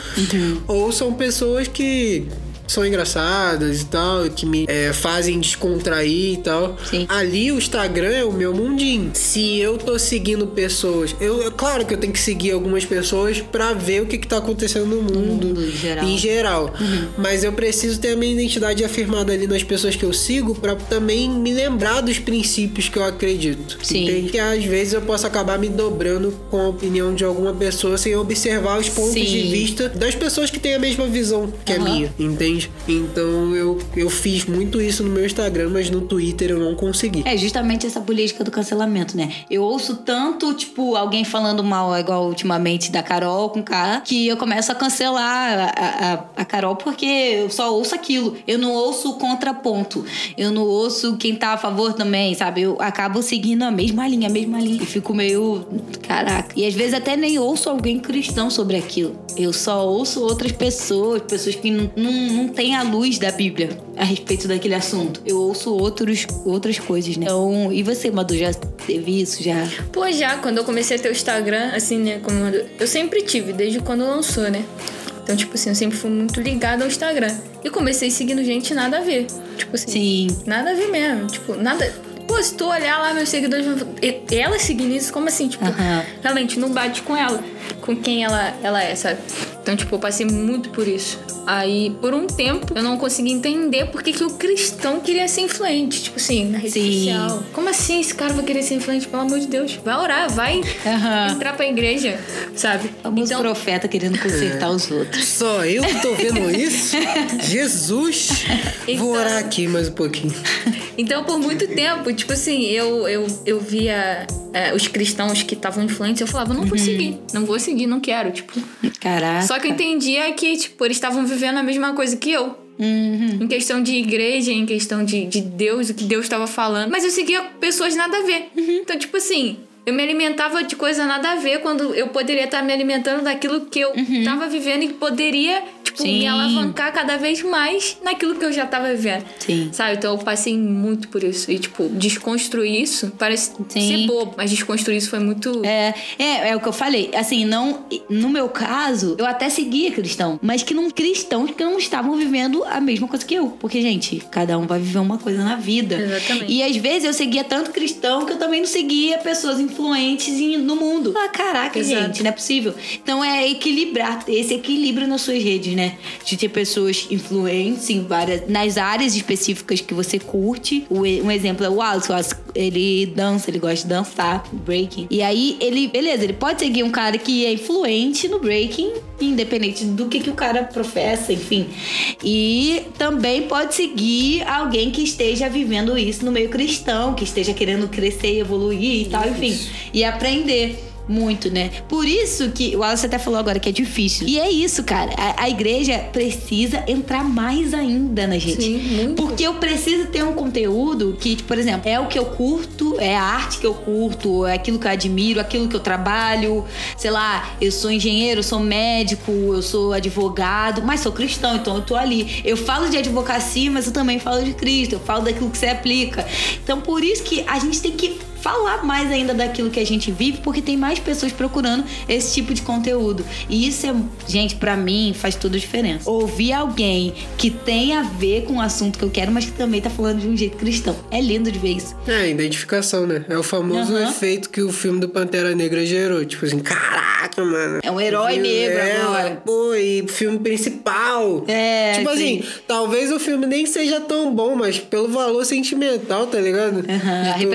Ou 0.67 0.93
são 0.93 1.13
pessoas 1.13 1.62
que 1.69 2.27
são 2.73 2.87
engraçadas 2.87 3.83
e 3.83 3.85
tal, 3.87 4.25
que 4.31 4.47
me 4.47 4.65
eh, 4.69 4.93
fazem 4.93 5.39
descontrair 5.41 6.35
e 6.35 6.37
tal. 6.39 6.77
Sim. 6.89 7.07
Ali 7.09 7.53
o 7.53 7.59
Instagram 7.59 8.11
é 8.13 8.25
o 8.25 8.33
meu 8.33 8.55
mundinho. 8.55 9.11
Se 9.15 9.59
eu 9.59 9.79
tô 9.79 9.99
seguindo 9.99 10.47
pessoas, 10.47 11.15
eu, 11.21 11.47
é 11.47 11.51
claro 11.51 11.85
que 11.85 11.95
eu 11.95 11.99
tenho 11.99 12.13
que 12.13 12.19
seguir 12.21 12.53
algumas 12.53 12.85
pessoas 12.85 13.41
pra 13.41 13.73
ver 13.73 14.03
o 14.03 14.07
que, 14.07 14.19
que 14.19 14.27
tá 14.27 14.39
acontecendo 14.39 14.87
no 14.87 15.03
mundo, 15.03 15.49
mundo 15.49 15.63
em 15.65 15.71
geral. 15.73 16.05
em 16.07 16.19
geral. 16.19 16.75
Mas 17.19 17.45
eu 17.45 17.53
preciso 17.53 18.01
ter 18.01 18.13
a 18.13 18.17
minha 18.17 18.33
identidade 18.33 18.85
afirmada 18.85 19.33
ali 19.33 19.47
nas 19.47 19.63
pessoas 19.63 19.97
que 19.97 20.05
eu 20.05 20.13
sigo 20.13 20.55
pra 20.55 20.75
também 20.75 21.29
me 21.31 21.53
lembrar 21.53 22.01
dos 22.01 22.19
princípios 22.19 22.89
que 22.89 22.99
eu 22.99 23.05
acredito. 23.05 23.79
Sim. 23.83 24.05
Entende? 24.05 24.31
Que 24.31 24.39
às 24.39 24.65
vezes 24.65 24.93
eu 24.95 25.03
posso 25.03 25.27
acabar 25.27 25.59
me 25.59 25.69
dobrando 25.69 26.33
com 26.51 26.59
a 26.61 26.69
opinião 26.69 27.15
de 27.15 27.25
alguma 27.25 27.53
pessoa 27.53 27.97
sem 27.99 28.17
observar 28.17 28.79
os 28.81 28.89
pontos 28.89 29.13
Sim. 29.15 29.25
de 29.25 29.43
vista 29.43 29.89
das 29.89 30.15
pessoas 30.15 30.51
que 30.51 30.59
têm 30.59 30.75
a 30.75 30.79
mesma 30.79 31.07
visão 31.07 31.53
que 31.65 31.73
a 31.73 31.77
Aham. 31.77 31.85
minha. 31.85 32.15
Entende? 32.19 32.62
Então 32.87 33.55
eu, 33.55 33.79
eu 33.97 34.11
fiz 34.11 34.45
muito 34.45 34.81
isso 34.81 35.03
no 35.03 35.11
meu 35.11 35.25
Instagram, 35.25 35.71
mas 35.71 35.91
no 35.91 36.01
Twitter 36.01 36.51
eu 36.51 36.59
não 36.59 36.75
consegui. 36.75 37.23
É 37.25 37.37
justamente 37.37 37.87
essa 37.87 38.01
política 38.01 38.45
do 38.45 38.51
cancelamento, 38.51 39.17
né? 39.17 39.33
Eu 39.51 39.63
ouço 39.63 39.97
tanto, 39.97 40.53
tipo, 40.55 40.97
alguém 40.97 41.25
falando 41.25 41.63
mal, 41.63 41.97
igual 41.99 42.27
ultimamente 42.27 42.91
da 42.91 43.03
Carol 43.03 43.51
com 43.51 43.63
K, 43.63 44.03
que 44.05 44.29
eu 44.29 44.37
começo 44.37 44.71
a 44.73 44.75
cancelar 44.75 45.73
a, 45.77 46.15
a, 46.37 46.43
a 46.43 46.45
Carol 46.45 46.77
porque 46.77 47.07
eu 47.07 47.51
só 47.51 47.75
ouço 47.75 47.95
aquilo. 47.95 48.37
Eu 48.47 48.59
não 48.59 48.73
ouço 48.73 49.11
o 49.11 49.15
contraponto. 49.15 50.05
Eu 50.37 50.51
não 50.51 50.63
ouço 50.63 51.17
quem 51.17 51.35
tá 51.35 51.53
a 51.53 51.59
favor 51.59 51.93
também, 51.93 52.35
sabe? 52.35 52.63
Eu 52.63 52.77
acabo 52.81 53.23
seguindo 53.23 53.63
a 53.63 53.71
mesma 53.71 54.07
linha, 54.09 54.29
a 54.29 54.33
mesma 54.33 54.61
linha. 54.61 54.83
E 54.83 54.87
fico 54.87 55.15
meio. 55.15 55.67
Caraca. 56.03 56.53
E 56.57 56.67
às 56.67 56.75
vezes 56.75 56.95
até 56.95 57.17
nem 57.17 57.39
ouço 57.39 57.69
alguém 57.69 57.99
cristão 57.99 58.51
sobre 58.51 58.77
aquilo. 58.77 59.17
Eu 59.37 59.53
só 59.53 59.87
ouço 59.87 60.23
outras 60.23 60.53
pessoas, 60.53 61.23
pessoas 61.23 61.57
que 61.57 61.71
não, 61.71 61.91
não, 61.97 62.13
não 62.13 62.49
têm 62.53 62.77
a 62.77 62.83
luz 62.83 63.19
da 63.19 63.31
Bíblia 63.31 63.71
a 63.97 64.05
respeito 64.05 64.47
daquele 64.47 64.75
assunto. 64.75 65.21
Eu 65.25 65.39
ouço 65.39 65.75
outros, 65.75 66.27
outras 66.45 66.79
coisas, 66.79 67.17
né? 67.17 67.25
Então, 67.27 67.73
e 67.73 67.83
você, 67.83 68.11
Madu, 68.11 68.37
já 68.37 68.53
teve 68.87 69.21
isso? 69.21 69.43
Já? 69.43 69.67
Pô, 69.93 70.11
já, 70.11 70.37
quando 70.39 70.59
eu 70.59 70.65
comecei 70.65 70.97
a 70.97 71.01
ter 71.01 71.09
o 71.09 71.13
Instagram, 71.13 71.71
assim, 71.75 71.99
né? 71.99 72.21
Como 72.23 72.39
eu 72.79 72.87
sempre 72.87 73.23
tive, 73.23 73.53
desde 73.53 73.81
quando 73.81 74.01
lançou, 74.05 74.51
né? 74.51 74.65
Então, 75.23 75.37
tipo 75.37 75.55
assim, 75.55 75.69
eu 75.71 75.75
sempre 75.75 75.97
fui 75.97 76.11
muito 76.11 76.41
ligada 76.41 76.83
ao 76.83 76.89
Instagram. 76.89 77.33
E 77.63 77.71
comecei 77.71 78.11
seguindo 78.11 78.43
gente 78.43 78.75
nada 78.75 78.99
a 78.99 79.01
ver. 79.01 79.27
Tipo 79.57 79.77
assim. 79.77 80.29
Sim. 80.29 80.37
Nada 80.47 80.71
a 80.73 80.75
ver 80.75 80.89
mesmo. 80.89 81.29
Tipo, 81.29 81.55
nada. 81.55 81.93
Pô, 82.27 82.43
se 82.43 82.55
tu 82.55 82.67
olhar 82.67 82.99
lá 82.99 83.15
meus 83.15 83.29
seguidores, 83.29 83.67
ela 84.31 84.59
seguindo 84.59 84.95
isso, 84.95 85.13
como 85.13 85.29
assim? 85.29 85.49
Tipo, 85.49 85.65
Aham. 85.65 86.05
realmente 86.23 86.59
não 86.59 86.71
bate 86.71 87.03
com 87.03 87.17
ela, 87.17 87.43
com 87.81 87.97
quem 87.97 88.25
ela, 88.25 88.55
ela 88.63 88.83
é, 88.83 88.95
sabe? 88.95 89.19
Então, 89.63 89.77
tipo, 89.77 89.95
eu 89.95 89.99
passei 89.99 90.27
muito 90.27 90.71
por 90.71 90.89
isso. 90.89 91.19
Aí, 91.47 91.91
por 92.01 92.15
um 92.15 92.27
tempo, 92.27 92.73
eu 92.75 92.83
não 92.83 92.97
consegui 92.97 93.31
entender 93.33 93.87
por 93.87 94.03
que, 94.03 94.13
que 94.13 94.23
o 94.25 94.31
cristão 94.31 95.01
queria 95.01 95.27
ser 95.29 95.43
influente. 95.43 96.03
Tipo 96.05 96.17
assim, 96.17 96.47
na 96.49 96.59
rede 96.59 96.73
Sim. 96.73 96.93
social. 97.13 97.43
Como 97.53 97.69
assim 97.69 98.01
esse 98.01 98.15
cara 98.15 98.33
vai 98.33 98.45
querer 98.45 98.63
ser 98.63 98.75
influente? 98.75 99.07
Pelo 99.09 99.23
amor 99.23 99.39
de 99.41 99.47
Deus. 99.47 99.79
Vai 99.85 99.97
orar, 99.97 100.31
vai 100.31 100.61
Aham. 100.87 101.33
entrar 101.33 101.53
pra 101.57 101.67
igreja, 101.67 102.19
sabe? 102.57 102.91
O 103.01 103.03
famoso 103.05 103.39
profeta 103.39 103.89
querendo 103.89 104.19
consertar 104.21 104.71
os 104.71 104.91
outros. 104.91 105.25
Só 105.27 105.65
eu 105.65 105.83
que 105.83 106.01
tô 106.01 106.15
vendo 106.15 106.51
isso? 106.51 106.97
Jesus! 107.43 108.45
Então- 108.87 109.05
Vou 109.07 109.15
orar 109.17 109.39
aqui 109.39 109.67
mais 109.69 109.89
um 109.89 109.93
pouquinho. 109.93 110.35
Então, 110.97 111.25
por 111.25 111.39
muito 111.39 111.67
tempo, 111.69 112.13
tipo 112.13 112.33
assim, 112.33 112.65
eu, 112.67 113.09
eu, 113.09 113.27
eu 113.47 113.61
via 113.61 114.27
é, 114.53 114.75
os 114.75 114.87
cristãos 114.89 115.43
que 115.43 115.55
estavam 115.55 115.83
influentes, 115.85 116.21
eu 116.21 116.27
falava, 116.27 116.53
não 116.55 116.65
vou 116.67 116.79
seguir, 116.79 117.19
não 117.33 117.45
vou 117.45 117.52
seguir, 117.59 117.87
não 117.87 118.01
quero, 118.01 118.31
tipo. 118.33 118.53
Caraca. 119.01 119.47
Só 119.47 119.59
que 119.59 119.67
eu 119.69 119.73
entendia 119.73 120.33
que, 120.33 120.57
tipo, 120.57 120.85
eles 120.85 120.97
estavam 120.97 121.27
vivendo 121.27 121.59
a 121.59 121.63
mesma 121.63 121.93
coisa 121.95 122.17
que 122.17 122.31
eu. 122.31 122.59
Uhum. 122.79 123.39
Em 123.43 123.47
questão 123.47 123.83
de 123.83 123.95
igreja, 123.95 124.51
em 124.51 124.67
questão 124.67 125.05
de, 125.05 125.27
de 125.27 125.41
Deus, 125.41 125.91
o 125.91 125.95
que 125.95 126.05
Deus 126.05 126.25
estava 126.25 126.47
falando. 126.47 126.91
Mas 126.91 127.05
eu 127.05 127.11
seguia 127.11 127.43
pessoas 127.61 127.95
nada 127.95 128.17
a 128.17 128.23
ver. 128.23 128.51
Uhum. 128.57 128.81
Então, 128.83 128.99
tipo 128.99 129.17
assim, 129.17 129.59
eu 129.85 129.93
me 129.93 130.03
alimentava 130.03 130.63
de 130.63 130.77
coisa 130.77 131.05
nada 131.07 131.33
a 131.33 131.37
ver 131.37 131.61
quando 131.61 131.95
eu 131.95 132.09
poderia 132.09 132.45
estar 132.45 132.63
me 132.63 132.73
alimentando 132.73 133.23
daquilo 133.23 133.63
que 133.63 133.81
eu 133.81 133.93
tava 134.25 134.47
vivendo 134.49 134.83
e 134.85 134.89
que 134.89 134.95
poderia, 134.95 135.63
tipo, 135.83 136.03
me 136.05 136.11
Uhum. 136.13 136.21
Sim. 136.21 136.27
alavancar 136.29 136.93
cada 136.93 137.17
vez 137.17 137.43
mais 137.43 137.99
naquilo 138.03 138.35
que 138.37 138.45
eu 138.45 138.53
já 138.53 138.65
tava 138.67 138.89
vivendo. 138.95 139.25
Sim. 139.39 139.71
Sabe? 139.73 139.97
Então 139.97 140.13
eu 140.13 140.19
passei 140.19 140.57
muito 140.57 141.09
por 141.09 141.23
isso. 141.25 141.51
E, 141.51 141.59
tipo, 141.59 141.89
desconstruir 141.89 142.81
isso 142.83 143.13
parece 143.19 143.53
Sim. 143.69 143.89
ser 143.89 144.07
bobo, 144.07 144.35
mas 144.37 144.51
desconstruir 144.51 144.97
isso 144.99 145.11
foi 145.11 145.19
muito. 145.19 145.63
É, 145.65 145.95
é, 146.19 146.49
é 146.51 146.57
o 146.57 146.61
que 146.61 146.69
eu 146.69 146.73
falei. 146.73 147.11
Assim, 147.15 147.45
não. 147.45 147.85
No 148.09 148.29
meu 148.29 148.49
caso, 148.49 149.17
eu 149.19 149.27
até 149.27 149.49
seguia 149.49 149.91
cristão, 149.91 150.39
mas 150.43 150.63
que 150.63 150.73
não 150.75 150.91
cristãos 150.91 151.51
que 151.51 151.65
não 151.65 151.77
estavam 151.79 152.15
vivendo 152.17 152.63
a 152.65 152.81
mesma 152.81 153.09
coisa 153.09 153.25
que 153.25 153.35
eu. 153.35 153.49
Porque, 153.59 153.81
gente, 153.83 154.23
cada 154.31 154.57
um 154.59 154.67
vai 154.67 154.79
viver 154.79 154.99
uma 154.99 155.19
coisa 155.19 155.43
na 155.43 155.57
vida. 155.57 155.97
Exatamente. 155.97 156.53
E 156.53 156.63
às 156.63 156.77
vezes 156.77 157.05
eu 157.05 157.13
seguia 157.13 157.43
tanto 157.45 157.71
cristão 157.71 158.25
que 158.25 158.33
eu 158.33 158.39
também 158.39 158.61
não 158.61 158.67
seguia 158.69 159.19
pessoas 159.19 159.59
influentes 159.73 160.39
no 160.59 160.77
mundo. 160.77 161.15
Ah, 161.17 161.29
caraca, 161.29 161.79
Exato. 161.79 162.07
gente, 162.07 162.23
não 162.23 162.31
é 162.31 162.33
possível. 162.33 162.75
Então 163.03 163.25
é 163.25 163.49
equilibrar, 163.49 164.25
esse 164.29 164.55
equilíbrio 164.55 165.07
nas 165.07 165.23
suas 165.23 165.43
redes, 165.43 165.75
né? 165.75 165.97
De 166.25 166.37
ter 166.37 166.49
pessoas 166.49 167.07
influentes 167.11 167.89
em 167.91 168.03
várias. 168.05 168.49
nas 168.49 168.77
áreas 168.77 169.17
específicas 169.17 169.81
que 169.81 169.95
você 169.95 170.19
curte. 170.19 170.87
Um 170.91 171.31
exemplo 171.31 171.65
é 171.65 171.71
o 171.71 171.81
Alex, 171.81 172.09
ele 172.55 173.07
dança, 173.07 173.51
ele 173.51 173.59
gosta 173.59 173.87
de 173.87 173.87
dançar, 173.87 174.45
breaking. 174.53 175.07
E 175.11 175.23
aí 175.23 175.57
ele, 175.61 175.89
beleza, 175.89 176.25
ele 176.25 176.33
pode 176.35 176.61
seguir 176.61 176.83
um 176.83 176.91
cara 176.91 177.17
que 177.19 177.45
é 177.45 177.53
influente 177.53 178.29
no 178.29 178.39
breaking, 178.39 178.93
independente 179.31 179.85
do 179.85 180.07
que, 180.07 180.21
que 180.21 180.31
o 180.31 180.35
cara 180.35 180.65
professa, 180.65 181.33
enfim. 181.33 181.69
E 182.23 182.87
também 182.99 183.43
pode 183.43 183.75
seguir 183.75 184.43
alguém 184.43 184.91
que 184.91 185.03
esteja 185.03 185.49
vivendo 185.49 185.97
isso 185.97 186.25
no 186.25 186.33
meio 186.33 186.49
cristão, 186.49 187.15
que 187.15 187.25
esteja 187.25 187.53
querendo 187.53 187.89
crescer 187.89 188.35
e 188.35 188.41
evoluir 188.41 189.03
e 189.03 189.05
tal, 189.07 189.29
enfim. 189.29 189.59
E 189.93 190.05
aprender. 190.05 190.92
Muito, 191.09 191.51
né? 191.51 191.71
Por 191.89 192.07
isso 192.07 192.51
que 192.51 192.77
o 192.77 192.83
Alice 192.83 193.05
até 193.05 193.19
falou 193.19 193.39
agora 193.39 193.59
que 193.59 193.69
é 193.69 193.73
difícil. 193.73 194.27
E 194.27 194.39
é 194.39 194.51
isso, 194.51 194.85
cara. 194.85 195.13
A, 195.17 195.45
a 195.45 195.51
igreja 195.51 195.99
precisa 196.13 196.85
entrar 196.87 197.25
mais 197.25 197.75
ainda 197.75 198.27
na 198.27 198.39
gente. 198.39 198.63
Sim, 198.63 198.79
muito. 198.79 199.23
Porque 199.23 199.43
eu 199.43 199.55
preciso 199.55 200.07
ter 200.07 200.25
um 200.25 200.33
conteúdo 200.33 201.17
que, 201.19 201.37
tipo, 201.37 201.49
por 201.49 201.59
exemplo, 201.59 201.89
é 201.91 201.99
o 201.99 202.07
que 202.07 202.19
eu 202.19 202.27
curto, 202.27 202.97
é 203.01 203.17
a 203.17 203.23
arte 203.23 203.59
que 203.59 203.67
eu 203.67 203.75
curto, 203.75 204.47
é 204.47 204.55
aquilo 204.55 204.79
que 204.79 204.87
eu 204.87 204.91
admiro, 204.91 205.41
aquilo 205.41 205.69
que 205.69 205.77
eu 205.77 205.81
trabalho. 205.81 206.65
Sei 206.97 207.11
lá, 207.11 207.57
eu 207.61 207.73
sou 207.73 207.91
engenheiro, 207.91 208.41
eu 208.41 208.45
sou 208.45 208.61
médico, 208.61 209.33
eu 209.33 209.63
sou 209.63 209.93
advogado, 209.93 210.83
mas 210.83 211.01
sou 211.01 211.13
cristão, 211.13 211.57
então 211.57 211.77
eu 211.77 211.83
tô 211.83 211.97
ali. 211.97 212.43
Eu 212.45 212.57
falo 212.57 212.89
de 212.89 212.97
advocacia, 212.97 213.71
mas 213.71 213.87
eu 213.87 213.93
também 213.93 214.19
falo 214.19 214.43
de 214.43 214.55
Cristo, 214.55 214.95
eu 214.95 215.01
falo 215.01 215.25
daquilo 215.25 215.51
que 215.51 215.59
você 215.59 215.67
aplica. 215.67 216.27
Então, 216.63 216.81
por 216.81 217.03
isso 217.03 217.23
que 217.25 217.45
a 217.47 217.59
gente 217.59 217.81
tem 217.81 217.93
que 217.93 218.32
falar 218.43 218.85
mais 218.85 219.11
ainda 219.11 219.33
daquilo 219.33 219.71
que 219.71 219.79
a 219.81 219.87
gente 219.87 220.11
vive, 220.11 220.39
porque 220.43 220.61
tem 220.61 220.77
mais 220.77 220.99
pessoas 220.99 221.33
procurando 221.33 221.85
esse 222.09 222.35
tipo 222.35 222.53
de 222.53 222.61
conteúdo. 222.63 223.25
E 223.49 223.69
isso 223.69 223.87
é, 223.87 223.95
gente, 224.27 224.57
pra 224.57 224.77
mim 224.77 225.15
faz 225.17 225.37
toda 225.37 225.57
a 225.57 225.61
diferença. 225.61 226.11
Ouvir 226.11 226.53
alguém 226.53 227.15
que 227.39 227.51
tem 227.51 227.95
a 227.95 228.03
ver 228.03 228.43
com 228.45 228.55
o 228.55 228.61
assunto 228.61 228.99
que 228.99 229.05
eu 229.05 229.11
quero, 229.11 229.31
mas 229.31 229.45
que 229.45 229.53
também 229.53 229.81
tá 229.81 229.89
falando 229.89 230.21
de 230.21 230.29
um 230.29 230.37
jeito 230.37 230.57
cristão. 230.57 230.97
É 231.11 231.21
lindo 231.21 231.51
de 231.53 231.59
ver 231.59 231.77
isso. 231.77 231.95
É, 232.07 232.29
identificação, 232.29 233.07
né? 233.07 233.25
É 233.29 233.39
o 233.39 233.43
famoso 233.45 233.95
Aham. 233.95 234.11
efeito 234.11 234.51
que 234.51 234.61
o 234.61 234.73
filme 234.73 234.99
do 235.01 235.09
Pantera 235.09 235.55
Negra 235.55 235.87
gerou. 235.87 236.25
Tipo 236.25 236.45
assim, 236.45 236.59
caraca, 236.59 237.45
mano. 237.45 237.79
É 237.83 237.91
um 237.91 238.01
herói 238.01 238.39
negro 238.39 238.79
ela, 238.79 239.19
agora. 239.21 239.43
Pô, 239.45 239.75
e 239.75 240.05
filme 240.09 240.39
principal. 240.41 241.45
É, 241.47 241.93
Tipo 241.99 242.11
sim. 242.17 242.41
assim, 242.41 242.45
talvez 242.67 243.13
o 243.13 243.19
filme 243.21 243.47
nem 243.47 243.67
seja 243.67 244.01
tão 244.01 244.35
bom, 244.35 244.57
mas 244.57 244.79
pelo 244.79 245.09
valor 245.09 245.45
sentimental, 245.45 246.27
tá 246.27 246.39
ligado? 246.41 246.85
Aham, 246.89 247.33
a 247.35 247.39
De 247.39 247.47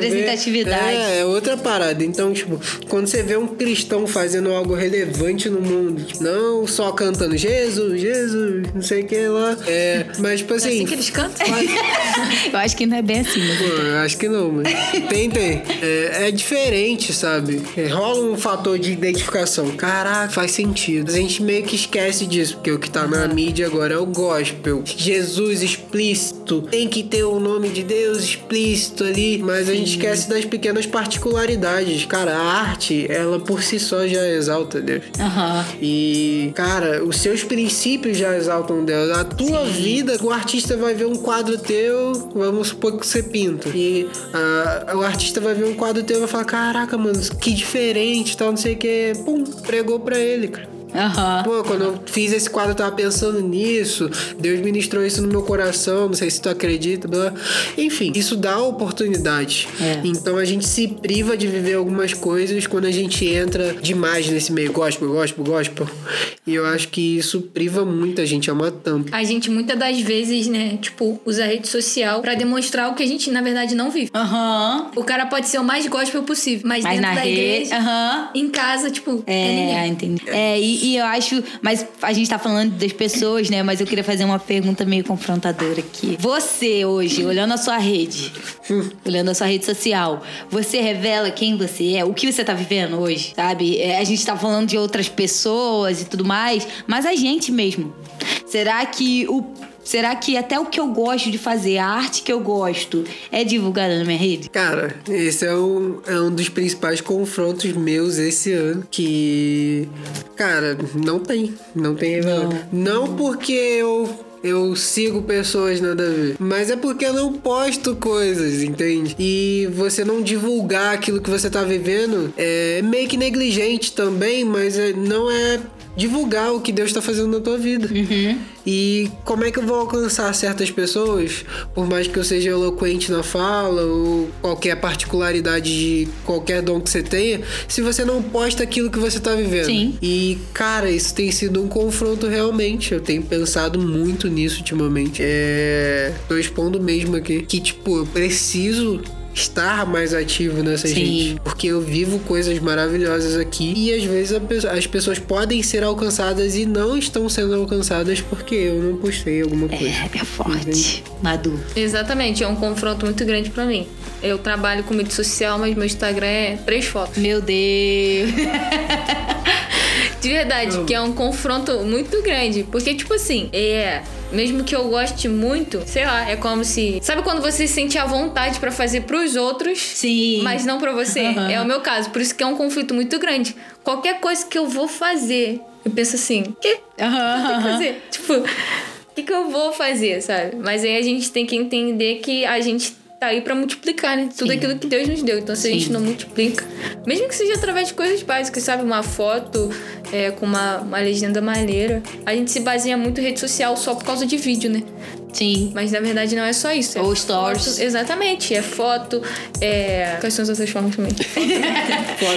tu 0.80 0.86
ver- 0.86 0.92
representatividade. 0.92 1.12
É, 1.14 1.20
é 1.20 1.26
outra 1.26 1.58
parada. 1.58 2.04
Então, 2.04 2.34
tipo, 2.34 2.60
quando 2.88 3.08
você 3.08 3.24
vê 3.24 3.38
um 3.38 3.48
cristão 3.48 4.06
fazendo 4.08 4.52
algo 4.52 4.74
relevante 4.74 5.50
no 5.50 5.60
mundo, 5.62 6.04
tipo, 6.04 6.24
não 6.24 6.66
só 6.68 6.92
cantando 6.92 7.36
Jesus, 7.38 8.00
Jesus, 8.02 8.68
não 8.74 8.82
sei 8.82 9.02
o 9.04 9.06
que 9.08 9.28
lá. 9.28 9.58
É, 9.68 10.06
mas, 10.20 10.40
tipo 10.40 10.54
É 10.54 10.58
assim. 10.58 10.70
assim 10.70 10.86
que 10.86 10.94
eles 10.94 11.10
cantam? 11.10 11.48
Eu 12.52 12.60
acho 12.60 12.76
que 12.78 12.86
não 12.86 12.98
é 12.98 13.02
bem 13.02 13.20
assim, 13.20 13.40
mas... 13.46 13.58
Pô, 13.58 13.64
eu 13.66 13.98
acho 13.98 14.18
que 14.18 14.28
não, 14.30 14.52
mas. 14.52 14.68
Tem, 15.10 15.30
tem. 15.30 15.62
É, 15.82 16.28
é 16.28 16.32
diferente, 16.32 17.14
sabe? 17.14 17.62
É, 17.76 17.88
rola 17.88 18.32
um 18.32 18.38
fator 18.38 18.78
de 18.80 18.92
identificação. 18.92 19.72
Caraca, 19.72 20.32
faz 20.32 20.52
sentido. 20.52 21.12
A 21.12 21.16
gente 21.16 21.42
meio 21.44 21.64
que 21.64 21.76
esquece 21.76 22.26
disso, 22.26 22.56
porque 22.56 22.72
o 22.72 22.80
que 22.80 22.90
tá 22.90 23.06
na 23.08 23.28
mídia 23.28 23.66
agora 23.68 23.94
é 23.94 23.98
o 23.98 24.06
gospel. 24.06 24.82
Jesus 24.86 25.62
explícito. 25.62 26.62
Tem 26.64 26.88
que 26.88 27.04
ter 27.04 27.24
o 27.24 27.40
nome 27.40 27.70
de 27.70 27.84
Deus 27.84 28.24
explícito 28.24 29.04
ali. 29.04 29.38
Mas 29.40 29.70
a 29.70 29.74
gente 29.74 29.92
esquece 29.92 30.30
das 30.30 30.46
pequenas 30.46 30.67
particularidades. 30.86 32.06
Cara, 32.06 32.36
a 32.36 32.42
arte, 32.42 33.06
ela 33.10 33.40
por 33.40 33.62
si 33.64 33.80
só 33.80 34.08
já 34.08 34.26
exalta 34.28 34.82
Deus. 34.82 35.04
Aham. 35.20 35.66
E, 35.82 36.52
cara, 36.56 37.04
os 37.04 37.18
seus 37.18 37.44
princípios 37.44 38.18
já 38.18 38.36
exaltam 38.36 38.84
Deus. 38.84 39.12
A 39.12 39.24
tua 39.24 39.66
vida, 39.66 40.18
o 40.22 40.32
artista 40.32 40.76
vai 40.76 40.94
ver 40.94 41.06
um 41.06 41.16
quadro 41.16 41.58
teu, 41.58 42.32
vamos 42.34 42.70
supor 42.70 42.98
que 42.98 43.06
você 43.06 43.24
pinta. 43.24 43.70
E 43.70 44.08
ah, 44.34 44.94
o 44.96 45.02
artista 45.02 45.40
vai 45.40 45.54
ver 45.54 45.66
um 45.66 45.74
quadro 45.74 46.04
teu 46.04 46.18
e 46.18 46.20
vai 46.20 46.28
falar: 46.28 46.46
Caraca, 46.46 46.98
mano, 46.98 47.20
que 47.40 47.54
diferente, 47.54 48.36
tal, 48.36 48.50
não 48.50 48.58
sei 48.58 48.74
o 48.74 48.78
que. 48.78 49.14
Pum, 49.26 49.44
pregou 49.44 50.00
pra 50.00 50.18
ele, 50.18 50.48
cara. 50.48 50.77
Aham. 50.98 51.44
Pô, 51.44 51.64
quando 51.64 51.84
eu 51.84 52.00
fiz 52.06 52.32
esse 52.34 52.50
quadro, 52.50 52.72
eu 52.72 52.76
tava 52.76 52.92
pensando 52.96 53.40
nisso. 53.42 54.10
Deus 54.40 54.60
ministrou 54.60 55.06
isso 55.06 55.22
no 55.22 55.28
meu 55.28 55.44
coração. 55.44 56.08
Não 56.08 56.14
sei 56.14 56.30
se 56.30 56.42
tu 56.42 56.50
acredita. 56.50 57.08
Blá. 57.08 57.34
Enfim, 57.78 58.12
isso 58.16 58.36
dá 58.36 58.58
oportunidade. 58.60 59.68
É. 59.82 60.02
Então 60.04 60.38
a 60.38 60.46
gente 60.46 60.66
se 60.68 60.88
priva 60.88 61.38
de 61.38 61.48
viver 61.48 61.76
algumas 61.76 62.14
coisas 62.14 62.66
quando 62.68 62.86
a 62.86 62.92
gente 62.92 63.26
entra 63.26 63.74
demais 63.82 64.28
nesse 64.30 64.52
meio 64.52 64.72
gospel, 64.72 65.08
gospel, 65.10 65.44
gospel. 65.44 65.88
E 66.46 66.56
eu 66.56 66.66
acho 66.66 66.88
que 66.90 67.18
isso 67.18 67.42
priva 67.42 67.86
muita 67.86 68.26
gente. 68.26 68.50
É 68.50 68.54
uma 68.54 68.72
tampa. 68.72 69.16
A 69.16 69.24
gente 69.24 69.50
muitas 69.50 69.78
das 69.78 70.00
vezes, 70.00 70.48
né, 70.48 70.78
tipo, 70.82 71.20
usa 71.26 71.44
a 71.44 71.48
rede 71.48 71.68
social 71.68 72.22
pra 72.22 72.34
demonstrar 72.36 72.90
o 72.92 72.96
que 72.96 73.04
a 73.04 73.08
gente, 73.08 73.30
na 73.30 73.42
verdade, 73.42 73.76
não 73.76 73.92
vive. 73.92 74.10
Aham. 74.14 74.92
O 74.96 75.04
cara 75.04 75.26
pode 75.26 75.48
ser 75.48 75.60
o 75.60 75.64
mais 75.64 75.86
gospel 75.88 76.24
possível, 76.24 76.62
mas, 76.68 76.84
Mas 76.84 76.96
dentro 76.96 77.10
na 77.10 77.16
da 77.16 77.22
rede. 77.22 77.40
igreja, 77.42 77.76
Aham. 77.78 78.30
em 78.34 78.50
casa, 78.50 78.90
tipo, 78.90 79.24
é, 79.28 79.34
É, 79.48 79.56
ninguém. 79.56 79.92
entendi. 79.92 80.30
É, 80.30 80.60
e, 80.60 80.87
E 80.88 80.96
eu 80.96 81.06
acho. 81.06 81.44
Mas 81.62 81.86
a 82.02 82.14
gente 82.14 82.30
tá 82.30 82.40
falando 82.40 82.72
das 82.78 82.94
pessoas, 82.94 83.50
né? 83.50 83.62
Mas 83.62 83.82
eu 83.82 83.86
queria 83.86 84.06
fazer 84.06 84.24
uma 84.24 84.40
pergunta 84.40 84.86
meio 84.86 85.04
confrontadora 85.04 85.80
aqui. 85.80 86.16
Você 86.18 86.86
hoje, 86.86 87.26
olhando 87.26 87.54
a 87.54 87.58
sua 87.58 87.78
rede, 87.78 88.32
olhando 89.06 89.30
a 89.30 89.34
sua 89.34 89.48
rede 89.48 89.66
social, 89.66 90.24
você 90.50 90.80
revela 90.80 91.30
quem 91.30 91.58
você 91.58 91.96
é, 91.96 92.06
o 92.06 92.14
que 92.14 92.32
você 92.32 92.42
tá 92.42 92.54
vivendo 92.54 92.98
hoje, 93.00 93.34
sabe? 93.36 93.78
É, 93.78 94.00
a 94.00 94.04
gente 94.06 94.26
tá 94.26 94.38
falando 94.38 94.70
de 94.70 94.78
outras 94.78 95.10
pessoas 95.10 96.02
e 96.02 96.06
tudo 96.06 96.24
mais, 96.24 96.66
mas 96.88 97.06
a 97.06 97.14
gente 97.14 97.52
mesmo. 97.52 97.94
Será 98.46 98.86
que 98.86 99.28
o 99.28 99.44
Será 99.88 100.14
que 100.18 100.36
até 100.36 100.60
o 100.60 100.66
que 100.66 100.82
eu 100.82 100.88
gosto 100.88 101.32
de 101.32 101.38
fazer, 101.38 101.78
a 101.78 101.88
arte 101.88 102.22
que 102.22 102.30
eu 102.30 102.42
gosto, 102.42 103.06
é 103.32 103.46
divulgada 103.46 103.98
na 103.98 104.04
minha 104.04 104.18
rede? 104.18 104.50
Cara, 104.50 104.94
esse 105.08 105.46
é 105.46 105.56
um, 105.56 106.02
é 106.06 106.20
um 106.20 106.30
dos 106.30 106.50
principais 106.50 107.00
confrontos 107.00 107.72
meus 107.72 108.18
esse 108.18 108.52
ano. 108.52 108.86
Que. 108.92 109.88
Cara, 110.36 110.78
não 110.94 111.20
tem. 111.20 111.54
Não 111.74 111.96
tem. 111.96 112.20
Não, 112.20 112.50
não 112.70 113.16
porque 113.16 113.54
eu 113.54 114.28
eu 114.44 114.76
sigo 114.76 115.22
pessoas 115.22 115.80
nada 115.80 116.06
a 116.06 116.10
ver. 116.10 116.36
Mas 116.38 116.70
é 116.70 116.76
porque 116.76 117.06
eu 117.06 117.14
não 117.14 117.32
posto 117.32 117.96
coisas, 117.96 118.64
entende? 118.64 119.16
E 119.18 119.70
você 119.72 120.04
não 120.04 120.22
divulgar 120.22 120.96
aquilo 120.96 121.22
que 121.22 121.30
você 121.30 121.50
tá 121.50 121.64
vivendo 121.64 122.34
é 122.38 122.82
meio 122.82 123.08
que 123.08 123.16
negligente 123.16 123.94
também, 123.94 124.44
mas 124.44 124.78
é, 124.78 124.92
não 124.92 125.32
é 125.32 125.60
divulgar 125.98 126.54
o 126.54 126.62
que 126.62 126.72
Deus 126.72 126.90
está 126.90 127.02
fazendo 127.02 127.28
na 127.28 127.40
tua 127.40 127.58
vida. 127.58 127.90
Uhum. 127.92 128.38
E 128.66 129.10
como 129.26 129.44
é 129.44 129.52
que 129.52 129.58
eu 129.58 129.64
vou 129.64 129.80
alcançar 129.80 130.32
certas 130.34 130.70
pessoas, 130.70 131.44
por 131.74 131.90
mais 131.90 132.08
que 132.08 132.18
eu 132.18 132.24
seja 132.24 132.52
eloquente 132.52 133.12
na 133.12 133.24
fala 133.24 133.82
ou 133.82 134.30
qualquer 134.42 134.76
particularidade 134.76 135.68
de 135.68 136.08
qualquer 136.24 136.62
dom 136.62 136.80
que 136.80 136.90
você 136.90 137.02
tenha, 137.02 137.42
se 137.68 137.82
você 137.82 138.06
não 138.06 138.22
posta 138.22 138.62
aquilo 138.62 138.92
que 138.92 139.00
você 139.00 139.20
tá 139.20 139.34
vivendo. 139.34 139.66
Sim. 139.66 139.98
E, 140.02 140.38
cara, 140.54 140.92
isso 140.92 141.16
tem 141.16 141.32
sido 141.32 141.64
um 141.64 141.68
confronto 141.68 142.28
realmente. 142.28 142.94
Eu 142.94 143.02
tenho 143.02 143.24
pensado 143.24 143.80
muito 143.80 144.28
nisso 144.28 144.58
ultimamente. 144.60 145.22
É. 145.24 146.14
Tô 146.28 146.38
expondo 146.38 146.80
mesmo 146.80 147.16
aqui. 147.16 147.42
Que, 147.42 147.60
tipo, 147.60 147.98
eu 147.98 148.06
preciso 148.06 149.02
estar 149.38 149.86
mais 149.86 150.14
ativo 150.14 150.64
nessa 150.64 150.88
Sim. 150.88 150.96
gente. 150.96 151.42
Porque 151.44 151.68
eu 151.68 151.80
vivo 151.80 152.20
coisas 152.20 152.58
maravilhosas 152.60 153.38
aqui 153.38 153.74
e 153.76 153.94
às 153.94 154.04
vezes 154.04 154.66
as 154.66 154.88
pessoas 154.88 155.20
podem 155.20 155.62
ser 155.62 155.84
alcançadas 155.84 156.56
e 156.56 156.66
não 156.66 156.98
estão 156.98 157.30
sendo 157.30 157.56
alcançadas 157.56 158.20
porque 158.22 158.56
eu 158.56 158.82
não 158.82 158.98
postei 158.98 159.42
alguma 159.42 159.68
coisa. 159.68 159.86
É, 159.86 160.10
é 160.14 160.26
forte. 160.26 161.04
Madu. 161.22 161.60
Exatamente, 161.76 162.44
é 162.44 162.48
um 162.48 162.56
confronto 162.56 163.06
muito 163.06 163.24
grande 163.26 163.50
pra 163.50 163.66
mim. 163.66 163.88
Eu 164.22 164.38
trabalho 164.38 164.84
com 164.84 164.94
mídia 164.94 165.14
social, 165.14 165.60
mas 165.60 165.76
meu 165.76 165.86
Instagram 165.86 166.26
é 166.26 166.58
três 166.66 166.86
fotos. 166.86 167.18
Meu 167.18 167.40
Deus. 167.40 168.32
De 170.20 170.30
verdade, 170.30 170.84
que 170.86 170.94
é 170.94 171.02
um 171.02 171.14
confronto 171.14 171.80
muito 171.82 172.22
grande. 172.24 172.64
Porque, 172.64 172.96
tipo 172.96 173.14
assim, 173.14 173.50
é. 173.54 174.02
Mesmo 174.32 174.64
que 174.64 174.76
eu 174.76 174.90
goste 174.90 175.30
muito, 175.30 175.82
sei 175.86 176.06
lá, 176.06 176.30
é 176.30 176.36
como 176.36 176.64
se. 176.64 177.00
Sabe 177.02 177.22
quando 177.24 177.42
você 177.42 177.68
sente 177.68 177.98
a 177.98 178.06
vontade 178.06 178.60
pra 178.60 178.72
fazer 178.72 179.02
pros 179.02 179.36
outros, 179.36 179.80
Sim. 179.80 180.42
mas 180.44 180.66
não 180.66 180.80
pra 180.80 180.92
você? 180.92 181.22
Aham. 181.28 181.52
É 181.52 181.62
o 181.62 181.66
meu 181.66 181.82
caso. 181.82 182.10
Por 182.10 182.22
isso 182.22 182.36
que 182.36 182.44
é 182.44 182.46
um 182.46 182.56
conflito 182.56 182.94
muito 182.94 183.18
grande. 183.20 183.56
Qualquer 183.84 184.20
coisa 184.20 184.46
que 184.46 184.58
eu 184.58 184.68
vou 184.68 184.88
fazer, 184.88 185.62
eu 185.86 185.92
penso 185.92 186.16
assim, 186.16 186.42
o 186.44 186.54
que 186.54 186.78
Aham, 187.00 187.58
que 187.58 187.70
fazer? 187.70 188.04
Tipo, 188.12 188.34
o 188.34 189.16
que, 189.16 189.24
que 189.24 189.34
eu 189.34 189.50
vou 189.50 189.72
fazer, 189.72 190.22
sabe? 190.22 190.58
Mas 190.58 190.84
aí 190.84 190.98
a 190.98 191.02
gente 191.02 191.32
tem 191.32 191.46
que 191.46 191.56
entender 191.56 192.16
que 192.16 192.46
a 192.46 192.60
gente 192.60 192.96
tá 193.20 193.28
aí 193.28 193.42
pra 193.42 193.56
multiplicar, 193.56 194.16
né? 194.16 194.30
Tudo 194.36 194.52
Sim. 194.52 194.58
aquilo 194.58 194.78
que 194.78 194.88
Deus 194.88 195.08
nos 195.08 195.24
deu. 195.24 195.40
Então, 195.40 195.56
se 195.56 195.68
a 195.68 195.72
Sim. 195.72 195.80
gente 195.80 195.92
não 195.92 196.02
multiplica, 196.02 196.66
mesmo 197.06 197.28
que 197.28 197.36
seja 197.36 197.56
através 197.56 197.88
de 197.88 197.94
coisas 197.94 198.22
básicas, 198.22 198.64
sabe? 198.64 198.84
Uma 198.84 199.02
foto 199.02 199.70
é, 200.12 200.32
com 200.32 200.46
uma, 200.46 200.78
uma 200.78 201.00
legenda 201.00 201.42
maneira. 201.42 202.02
A 202.26 202.36
gente 202.36 202.52
se 202.52 202.60
baseia 202.60 202.98
muito 202.98 203.20
em 203.20 203.24
rede 203.24 203.40
social 203.40 203.76
só 203.76 203.96
por 203.96 204.04
causa 204.04 204.26
de 204.26 204.38
vídeo, 204.38 204.70
né? 204.70 204.84
Sim. 205.34 205.72
Mas 205.76 205.92
na 205.92 206.00
verdade 206.00 206.36
não 206.36 206.44
é 206.44 206.54
só 206.54 206.72
isso. 206.72 206.98
É 206.98 207.02
Ou 207.02 207.16
stories. 207.16 207.64
foto- 207.66 207.82
exatamente. 207.82 208.56
É 208.56 208.62
foto, 208.62 209.22
é. 209.62 210.18
Quais 210.20 210.34
são 210.34 210.44
as 210.44 210.50
outras 210.50 210.70
formas 210.70 210.96
também? 210.96 211.12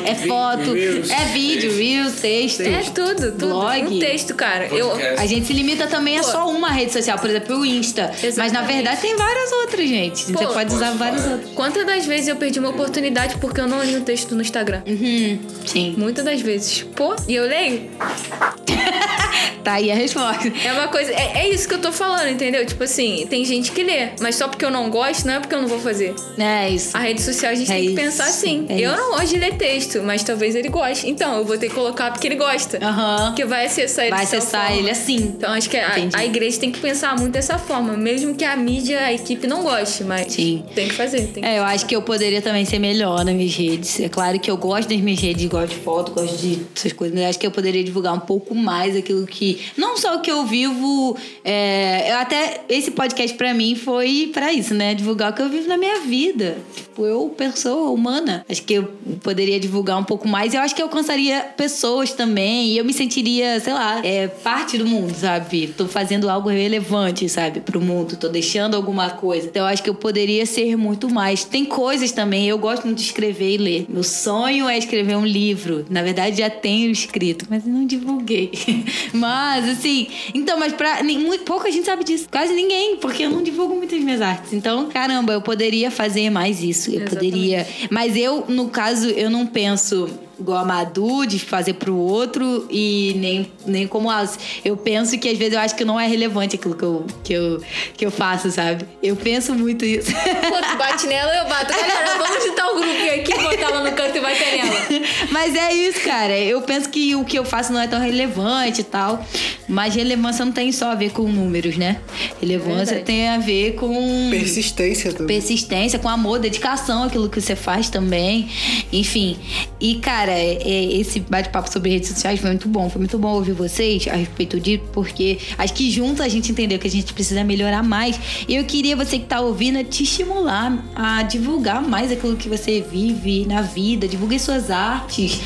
É 0.05 0.14
foto, 0.14 0.74
Reels, 0.74 1.09
é 1.09 1.24
vídeo, 1.33 1.74
reels, 1.76 2.12
texto. 2.20 2.61
é 2.61 2.83
tudo, 2.94 3.33
tudo. 3.33 3.46
Blog. 3.48 3.83
Um 3.87 3.98
texto, 3.98 4.35
cara. 4.35 4.66
Eu. 4.66 4.92
A 5.18 5.24
gente 5.26 5.46
se 5.46 5.53
limita 5.55 5.87
também 5.87 6.18
a 6.18 6.22
Pô. 6.22 6.29
só 6.31 6.50
uma 6.50 6.70
rede 6.70 6.92
social, 6.92 7.18
por 7.18 7.31
exemplo, 7.31 7.57
o 7.59 7.64
Insta. 7.64 8.11
Mas 8.22 8.37
na 8.37 8.44
Exatamente. 8.46 8.74
verdade 8.74 9.00
tem 9.00 9.16
várias 9.16 9.53
outras, 9.53 9.88
gente. 9.88 10.18
Você 10.24 10.33
Pô. 10.33 10.46
pode 10.53 10.74
usar 10.74 10.90
várias 10.92 11.26
outras. 11.26 11.50
Quantas 11.55 11.87
das 11.87 12.05
vezes 12.05 12.29
eu 12.29 12.37
perdi 12.37 12.59
uma 12.59 12.68
oportunidade 12.70 13.37
porque 13.38 13.61
eu 13.61 13.66
não 13.66 13.83
li 13.83 13.96
o 13.96 14.03
texto 14.03 14.35
no 14.35 14.42
Instagram? 14.42 14.83
Uhum, 14.87 15.38
sim. 15.64 15.94
Muitas 15.96 16.24
das 16.24 16.40
vezes. 16.42 16.83
Pô, 16.94 17.16
e 17.26 17.35
eu 17.35 17.44
leio? 17.46 17.88
Tá 19.62 19.74
aí 19.74 19.90
a 19.90 19.94
resposta. 19.94 20.52
É 20.64 20.72
uma 20.72 20.88
coisa. 20.88 21.10
É, 21.12 21.40
é 21.42 21.48
isso 21.48 21.68
que 21.68 21.74
eu 21.74 21.78
tô 21.80 21.92
falando, 21.92 22.28
entendeu? 22.28 22.64
Tipo 22.66 22.84
assim, 22.84 23.26
tem 23.28 23.44
gente 23.44 23.72
que 23.72 23.82
lê, 23.82 24.10
mas 24.20 24.36
só 24.36 24.48
porque 24.48 24.64
eu 24.64 24.70
não 24.70 24.90
gosto, 24.90 25.26
não 25.26 25.34
é 25.34 25.40
porque 25.40 25.54
eu 25.54 25.60
não 25.62 25.68
vou 25.68 25.78
fazer. 25.78 26.14
É 26.38 26.68
isso. 26.68 26.96
A 26.96 27.00
rede 27.00 27.20
social 27.22 27.52
a 27.52 27.54
gente 27.54 27.70
É 27.70 27.74
tem 27.74 27.82
que 27.84 27.86
isso, 27.92 27.96
pensar 27.96 28.24
assim. 28.24 28.66
é 28.68 28.74
eu 28.80 28.92
isso. 28.92 29.00
não 29.00 29.10
gosto 29.12 29.28
de 29.28 29.38
ler 29.38 29.54
texto, 29.56 30.02
mas 30.02 30.22
talvez 30.22 30.54
ele 30.54 30.68
goste. 30.68 31.08
Então, 31.08 31.36
eu 31.36 31.44
vou 31.44 31.56
ter 31.58 31.68
que 31.68 31.74
colocar 31.74 32.10
porque 32.10 32.26
ele 32.26 32.36
gosta. 32.36 32.78
Aham. 32.82 33.26
Porque 33.28 33.44
vai 33.44 33.66
acessar 33.66 34.04
ele 34.06 34.14
Vai 34.14 34.24
acessar 34.24 34.66
forma. 34.66 34.80
ele 34.80 34.90
assim. 34.90 35.16
Então, 35.16 35.52
acho 35.52 35.68
que 35.68 35.76
a, 35.76 35.94
a 36.14 36.24
igreja 36.24 36.58
tem 36.58 36.70
que 36.72 36.80
pensar 36.80 37.16
muito 37.18 37.32
dessa 37.32 37.58
forma. 37.58 37.96
Mesmo 37.96 38.34
que 38.34 38.44
a 38.44 38.56
mídia, 38.56 39.00
a 39.00 39.12
equipe 39.12 39.46
não 39.46 39.62
goste, 39.62 40.04
mas 40.04 40.32
Sim. 40.32 40.64
tem 40.74 40.88
que 40.88 40.94
fazer. 40.94 41.26
Tem 41.28 41.42
que 41.42 41.48
É, 41.48 41.58
eu 41.58 41.64
acho 41.64 41.86
que 41.86 41.94
eu 41.94 42.02
poderia 42.02 42.40
também 42.42 42.64
ser 42.64 42.78
melhor 42.78 43.24
nas 43.24 43.34
minhas 43.34 43.54
redes. 43.54 44.00
É 44.00 44.08
claro 44.08 44.38
que 44.38 44.50
eu 44.50 44.56
gosto 44.56 44.88
das 44.88 44.98
minhas 45.00 45.20
redes, 45.20 45.46
gosto 45.46 45.68
de 45.70 45.76
foto, 45.76 46.12
gosto 46.12 46.36
de 46.36 46.60
essas 46.76 46.92
coisas, 46.92 47.16
mas 47.18 47.28
acho 47.30 47.38
que 47.38 47.46
eu 47.46 47.50
poderia 47.50 47.82
divulgar 47.84 48.14
um 48.14 48.20
pouco 48.20 48.54
mais 48.54 48.96
aquilo 48.96 49.26
que. 49.26 49.49
Não 49.76 49.96
só 49.96 50.16
o 50.16 50.20
que 50.20 50.30
eu 50.30 50.44
vivo. 50.44 51.16
É, 51.44 52.12
eu 52.12 52.16
até. 52.16 52.62
Esse 52.68 52.90
podcast 52.90 53.36
pra 53.36 53.54
mim 53.54 53.74
foi 53.74 54.30
pra 54.32 54.52
isso, 54.52 54.74
né? 54.74 54.94
Divulgar 54.94 55.32
o 55.32 55.34
que 55.34 55.42
eu 55.42 55.48
vivo 55.48 55.68
na 55.68 55.76
minha 55.76 56.00
vida. 56.00 56.58
Tipo, 56.74 57.06
eu, 57.06 57.28
pessoa 57.36 57.90
humana. 57.90 58.44
Acho 58.48 58.62
que 58.62 58.74
eu 58.74 58.84
poderia 59.22 59.58
divulgar 59.58 59.98
um 59.98 60.04
pouco 60.04 60.28
mais. 60.28 60.54
Eu 60.54 60.60
acho 60.60 60.74
que 60.74 60.82
eu 60.82 60.86
alcançaria 60.86 61.42
pessoas 61.56 62.12
também. 62.12 62.68
E 62.68 62.78
eu 62.78 62.84
me 62.84 62.92
sentiria, 62.92 63.58
sei 63.60 63.72
lá, 63.72 64.04
é, 64.04 64.28
parte 64.28 64.76
do 64.76 64.86
mundo, 64.86 65.14
sabe? 65.14 65.72
Tô 65.76 65.86
fazendo 65.86 66.28
algo 66.28 66.48
relevante, 66.48 67.28
sabe, 67.28 67.60
pro 67.60 67.80
mundo. 67.80 68.16
Tô 68.16 68.28
deixando 68.28 68.74
alguma 68.74 69.10
coisa. 69.10 69.46
Então 69.46 69.62
eu 69.62 69.68
acho 69.72 69.82
que 69.82 69.90
eu 69.90 69.94
poderia 69.94 70.44
ser 70.44 70.76
muito 70.76 71.08
mais. 71.08 71.44
Tem 71.44 71.64
coisas 71.64 72.12
também. 72.12 72.48
Eu 72.48 72.58
gosto 72.58 72.84
muito 72.84 72.98
de 72.98 73.04
escrever 73.04 73.54
e 73.54 73.58
ler. 73.58 73.86
Meu 73.88 74.02
sonho 74.02 74.68
é 74.68 74.76
escrever 74.76 75.16
um 75.16 75.26
livro. 75.26 75.86
Na 75.88 76.02
verdade, 76.02 76.38
já 76.38 76.50
tenho 76.50 76.90
escrito, 76.90 77.46
mas 77.48 77.64
não 77.64 77.86
divulguei. 77.86 78.50
mas, 79.12 79.39
assim. 79.48 80.07
Então, 80.35 80.59
mas 80.59 80.72
pra. 80.72 81.03
nem- 81.03 81.18
Muito, 81.18 81.44
pouca 81.44 81.70
gente 81.70 81.85
sabe 81.87 82.03
disso. 82.05 82.26
Quase 82.31 82.53
ninguém, 82.55 82.96
porque 82.96 83.24
eu 83.24 83.31
não 83.31 83.42
divulgo 83.42 83.74
muitas 83.76 84.00
minhas 84.00 84.20
artes. 84.20 84.53
Então, 84.53 84.88
caramba, 84.88 85.33
eu 85.33 85.42
poderia 85.42 85.90
fazer 85.90 86.31
mais 86.31 86.62
isso. 86.62 86.90
Eu 86.90 87.03
Exatamente. 87.03 87.31
poderia. 87.33 87.66
Mas 87.90 88.16
eu, 88.16 88.44
no 88.48 88.68
caso, 88.68 89.09
eu 89.11 89.31
não 89.31 89.46
penso 89.46 90.09
igual 90.40 90.59
a 90.59 90.64
Madu, 90.64 91.26
de 91.26 91.38
fazer 91.38 91.74
pro 91.74 91.94
outro 91.94 92.66
e 92.70 93.14
nem, 93.16 93.50
nem 93.66 93.87
como 93.87 94.11
Alice. 94.11 94.38
Eu 94.64 94.76
penso 94.76 95.18
que 95.18 95.29
às 95.29 95.37
vezes 95.38 95.55
eu 95.55 95.61
acho 95.61 95.74
que 95.76 95.85
não 95.85 95.98
é 96.00 96.07
relevante 96.07 96.57
aquilo 96.57 96.74
que 96.74 96.83
eu, 96.83 97.07
que 97.22 97.33
eu, 97.33 97.62
que 97.96 98.07
eu 98.07 98.11
faço, 98.11 98.50
sabe? 98.50 98.85
Eu 99.03 99.16
penso 99.16 99.55
muito 99.55 99.85
isso. 99.85 100.11
Pô, 100.12 100.57
tu 100.70 100.76
bate 100.79 101.07
nela, 101.07 101.33
eu 101.37 101.48
bato. 101.48 101.70
Galera, 101.72 102.18
vamos 102.18 102.44
juntar 102.44 102.70
o 102.70 102.74
grupo 102.76 102.90
aqui, 102.90 103.35
botar 103.42 103.70
ela 103.70 103.90
no 103.90 103.96
canto 103.96 104.16
e 104.16 104.20
bater 104.20 104.57
nela. 104.57 105.05
Mas 105.31 105.55
é 105.55 105.72
isso, 105.72 106.00
cara. 106.00 106.37
Eu 106.38 106.62
penso 106.62 106.88
que 106.88 107.14
o 107.14 107.24
que 107.24 107.38
eu 107.38 107.44
faço 107.44 107.72
não 107.72 107.81
é 107.81 107.87
tão 107.87 108.00
relevante 108.00 108.81
e 108.81 108.85
tal. 108.85 109.24
Mas 109.68 109.94
relevância 109.94 110.44
não 110.44 110.53
tem 110.53 110.72
só 110.72 110.90
a 110.90 110.94
ver 110.94 111.11
com 111.12 111.22
números, 111.22 111.76
né? 111.76 112.00
Relevância 112.40 112.96
Verdade. 112.96 113.05
tem 113.05 113.29
a 113.29 113.38
ver 113.38 113.74
com 113.74 114.29
Persistência 114.31 115.12
também. 115.12 115.37
persistência, 115.38 115.98
com 115.98 116.09
amor, 116.09 116.38
dedicação 116.40 117.05
àquilo 117.05 117.29
que 117.29 117.40
você 117.40 117.55
faz 117.55 117.88
também. 117.88 118.48
Enfim. 118.92 119.37
E, 119.79 119.96
cara, 119.96 120.29
é- 120.30 120.58
é- 120.62 120.96
esse 121.00 121.20
bate-papo 121.20 121.70
sobre 121.70 121.90
redes 121.90 122.08
sociais 122.08 122.40
foi 122.40 122.50
muito 122.50 122.68
bom. 122.68 122.88
Foi 122.88 122.98
muito 123.00 123.18
bom 123.18 123.34
ouvir 123.34 123.52
vocês 123.52 124.06
a 124.08 124.14
respeito 124.16 124.58
disso, 124.58 124.84
porque 124.92 125.38
acho 125.58 125.74
que 125.74 125.90
juntos 125.90 126.20
a 126.20 126.28
gente 126.28 126.50
entendeu 126.52 126.78
que 126.78 126.86
a 126.86 126.90
gente 126.90 127.12
precisa 127.12 127.44
melhorar 127.44 127.82
mais. 127.82 128.18
E 128.48 128.56
eu 128.56 128.64
queria, 128.64 128.96
você 128.96 129.18
que 129.18 129.26
tá 129.26 129.40
ouvindo, 129.40 129.82
te 129.84 130.02
estimular 130.04 130.84
a 130.94 131.22
divulgar 131.22 131.82
mais 131.82 132.10
aquilo 132.12 132.36
que 132.36 132.48
você 132.48 132.80
vive 132.80 133.46
na 133.46 133.62
vida. 133.62 134.08
Divulgue 134.08 134.38
suas 134.38 134.70
artes. 134.70 135.40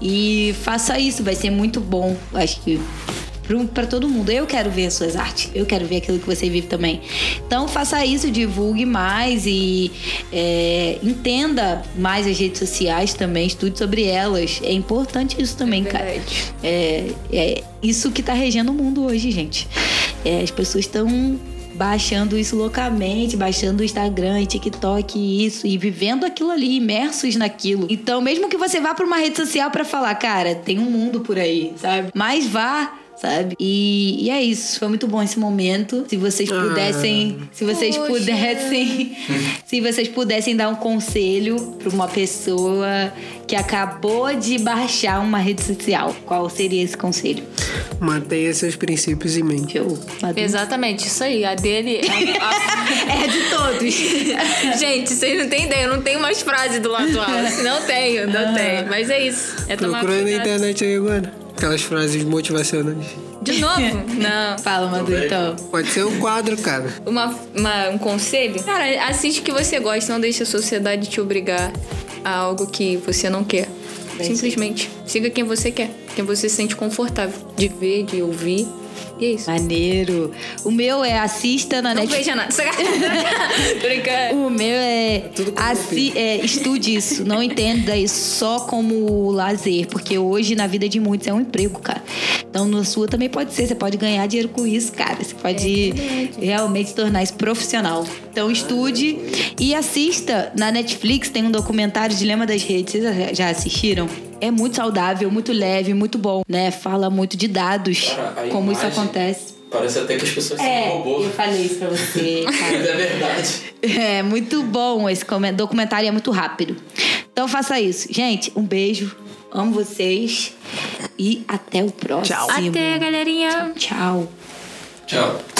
E 0.00 0.54
faça 0.62 0.98
isso, 0.98 1.22
vai 1.22 1.34
ser 1.34 1.50
muito 1.50 1.80
bom. 1.80 2.16
Acho 2.32 2.60
que 2.62 2.80
para 3.74 3.86
todo 3.86 4.08
mundo. 4.08 4.30
Eu 4.30 4.46
quero 4.46 4.70
ver 4.70 4.86
as 4.86 4.94
suas 4.94 5.16
artes. 5.16 5.50
Eu 5.54 5.66
quero 5.66 5.86
ver 5.86 5.96
aquilo 5.96 6.18
que 6.18 6.26
você 6.26 6.48
vive 6.48 6.66
também. 6.66 7.00
Então 7.46 7.68
faça 7.68 8.04
isso, 8.04 8.30
divulgue 8.30 8.86
mais 8.86 9.44
e 9.46 9.90
é, 10.32 10.98
entenda 11.02 11.82
mais 11.96 12.26
as 12.26 12.38
redes 12.38 12.58
sociais 12.58 13.14
também, 13.14 13.46
estude 13.46 13.78
sobre 13.78 14.04
elas. 14.04 14.60
É 14.62 14.72
importante 14.72 15.40
isso 15.40 15.56
também, 15.56 15.84
cara. 15.84 16.04
verdade. 16.04 16.54
É, 16.62 17.10
é 17.32 17.62
isso 17.82 18.10
que 18.10 18.22
tá 18.22 18.32
regendo 18.32 18.72
o 18.72 18.74
mundo 18.74 19.04
hoje, 19.04 19.30
gente. 19.30 19.68
É, 20.24 20.42
as 20.42 20.50
pessoas 20.50 20.84
estão 20.84 21.38
baixando 21.80 22.36
isso 22.36 22.56
loucamente, 22.56 23.38
baixando 23.38 23.80
o 23.80 23.84
Instagram 23.84 24.44
TikTok 24.44 25.18
e 25.18 25.46
isso, 25.46 25.66
e 25.66 25.78
vivendo 25.78 26.24
aquilo 26.24 26.50
ali, 26.50 26.76
imersos 26.76 27.36
naquilo. 27.36 27.86
Então, 27.88 28.20
mesmo 28.20 28.50
que 28.50 28.56
você 28.58 28.78
vá 28.80 28.92
pra 28.92 29.06
uma 29.06 29.16
rede 29.16 29.38
social 29.38 29.70
pra 29.70 29.82
falar, 29.82 30.14
cara, 30.16 30.54
tem 30.54 30.78
um 30.78 30.90
mundo 30.90 31.20
por 31.20 31.38
aí, 31.38 31.72
sabe? 31.78 32.10
Mas 32.14 32.46
vá 32.46 32.99
sabe? 33.20 33.54
E, 33.58 34.24
e 34.26 34.30
é 34.30 34.42
isso. 34.42 34.78
Foi 34.78 34.88
muito 34.88 35.06
bom 35.06 35.22
esse 35.22 35.38
momento. 35.38 36.04
Se 36.08 36.16
vocês 36.16 36.48
pudessem, 36.48 37.38
se 37.52 37.64
vocês 37.64 37.96
Poxa. 37.96 38.12
pudessem, 38.12 39.16
se 39.66 39.80
vocês 39.80 40.08
pudessem 40.08 40.56
dar 40.56 40.68
um 40.68 40.76
conselho 40.76 41.76
para 41.78 41.88
uma 41.90 42.08
pessoa 42.08 43.12
que 43.46 43.54
acabou 43.56 44.34
de 44.34 44.58
baixar 44.58 45.20
uma 45.20 45.38
rede 45.38 45.62
social, 45.62 46.14
qual 46.24 46.48
seria 46.48 46.82
esse 46.82 46.96
conselho? 46.96 47.42
Mantenha 48.00 48.52
seus 48.54 48.76
princípios 48.76 49.36
em 49.36 49.42
mente. 49.42 49.76
Eu? 49.76 49.98
Exatamente, 50.36 51.06
isso 51.06 51.22
aí. 51.22 51.44
A 51.44 51.54
dele. 51.54 52.00
a- 52.40 53.22
É 53.22 53.26
de 53.26 53.50
todos. 53.50 53.94
Gente, 54.80 55.10
vocês 55.12 55.38
não 55.38 55.48
têm 55.48 55.66
ideia. 55.66 55.84
Eu 55.84 55.96
não 55.96 56.02
tenho 56.02 56.20
mais 56.20 56.40
frase 56.42 56.78
do 56.80 56.88
lado 56.90 57.20
alto. 57.20 57.62
Não 57.62 57.82
tenho, 57.82 58.26
não 58.26 58.54
tenho. 58.54 58.88
Mas 58.88 59.10
é 59.10 59.26
isso. 59.26 59.56
É 59.68 59.76
tomar 59.76 60.00
Procura 60.00 60.22
na 60.22 60.30
internet 60.32 60.84
aí 60.84 60.96
agora. 60.96 61.49
Aquelas 61.60 61.82
frases 61.82 62.24
motivacionais. 62.24 63.04
De 63.42 63.60
novo? 63.60 63.80
Não. 64.16 64.58
Fala, 64.60 64.86
Madu, 64.88 65.14
então. 65.14 65.54
Pode 65.70 65.90
ser 65.90 66.06
um 66.06 66.18
quadro, 66.18 66.56
cara. 66.56 66.88
Uma, 67.04 67.34
uma- 67.54 67.88
um 67.90 67.98
conselho? 67.98 68.62
Cara, 68.62 69.04
assiste 69.08 69.40
o 69.40 69.42
que 69.42 69.52
você 69.52 69.78
gosta. 69.78 70.10
Não 70.10 70.18
deixe 70.20 70.42
a 70.42 70.46
sociedade 70.46 71.06
te 71.10 71.20
obrigar 71.20 71.70
a 72.24 72.34
algo 72.34 72.66
que 72.66 72.96
você 72.96 73.28
não 73.28 73.44
quer. 73.44 73.68
Simplesmente. 74.22 74.90
Siga 75.06 75.28
quem 75.28 75.44
você 75.44 75.70
quer. 75.70 75.90
Quem 76.16 76.24
você 76.24 76.48
se 76.48 76.56
sente 76.56 76.74
confortável 76.74 77.38
de 77.56 77.68
ver, 77.68 78.04
de 78.04 78.22
ouvir. 78.22 78.66
E 79.20 79.24
é 79.26 79.30
isso. 79.32 79.50
Maneiro. 79.50 80.32
O 80.64 80.70
meu 80.70 81.04
é 81.04 81.18
assista 81.18 81.82
na 81.82 81.94
Não 81.94 82.02
Netflix. 82.02 82.26
veja 82.26 82.36
nada. 82.36 82.54
Brincando. 83.80 84.46
O 84.46 84.50
meu 84.50 84.74
é, 84.74 85.24
tudo 85.34 85.52
com 85.52 85.62
assi- 85.62 86.12
é 86.16 86.36
estude 86.44 86.94
isso, 86.94 87.24
não 87.24 87.42
entenda 87.42 87.96
isso 87.96 88.36
só 88.38 88.60
como 88.60 89.30
lazer, 89.30 89.86
porque 89.88 90.18
hoje 90.18 90.54
na 90.54 90.66
vida 90.66 90.88
de 90.88 90.98
muitos 91.00 91.26
é 91.28 91.32
um 91.32 91.40
emprego, 91.40 91.80
cara. 91.80 92.02
Então 92.48 92.66
na 92.66 92.84
sua 92.84 93.06
também 93.06 93.28
pode 93.28 93.52
ser, 93.52 93.66
você 93.66 93.74
pode 93.74 93.96
ganhar 93.96 94.26
dinheiro 94.26 94.48
com 94.48 94.66
isso, 94.66 94.92
cara. 94.92 95.16
Você 95.22 95.34
pode 95.34 95.92
realmente 96.40 96.94
tornar 96.94 97.22
isso 97.22 97.34
profissional. 97.34 98.06
Então 98.32 98.50
estude 98.50 99.18
e 99.58 99.74
assista 99.74 100.52
na 100.56 100.70
Netflix 100.70 101.28
tem 101.28 101.44
um 101.44 101.50
documentário 101.50 102.14
Dilema 102.16 102.46
das 102.46 102.62
Redes. 102.62 103.02
Vocês 103.02 103.36
já 103.36 103.48
assistiram? 103.50 104.08
É 104.40 104.50
muito 104.50 104.76
saudável, 104.76 105.30
muito 105.30 105.52
leve, 105.52 105.92
muito 105.94 106.18
bom, 106.18 106.42
né? 106.48 106.70
Fala 106.70 107.10
muito 107.10 107.36
de 107.36 107.46
dados, 107.48 108.10
Cara, 108.16 108.48
como 108.50 108.72
isso 108.72 108.86
acontece. 108.86 109.54
Parece 109.70 109.98
até 110.00 110.16
que 110.16 110.24
as 110.24 110.30
pessoas 110.30 110.58
É, 110.60 110.88
são 110.88 110.98
robôs. 110.98 111.24
eu 111.26 111.30
falei 111.30 111.60
isso 111.62 111.76
pra 111.76 111.88
você, 111.88 112.44
cara. 112.58 112.78
Mas 112.78 112.88
é 112.88 112.96
verdade. 112.96 113.74
É 113.82 114.22
muito 114.22 114.62
bom 114.64 115.08
esse 115.08 115.24
documentário, 115.54 116.08
é 116.08 116.10
muito 116.10 116.30
rápido. 116.32 116.76
Então 117.32 117.46
faça 117.46 117.78
isso. 117.78 118.08
Gente, 118.12 118.52
um 118.56 118.62
beijo. 118.62 119.14
Amo 119.52 119.72
vocês. 119.72 120.54
E 121.18 121.44
até 121.46 121.84
o 121.84 121.90
próximo. 121.90 122.36
Até, 122.50 122.98
galerinha. 122.98 123.72
Tchau. 123.76 124.28
Tchau. 125.06 125.59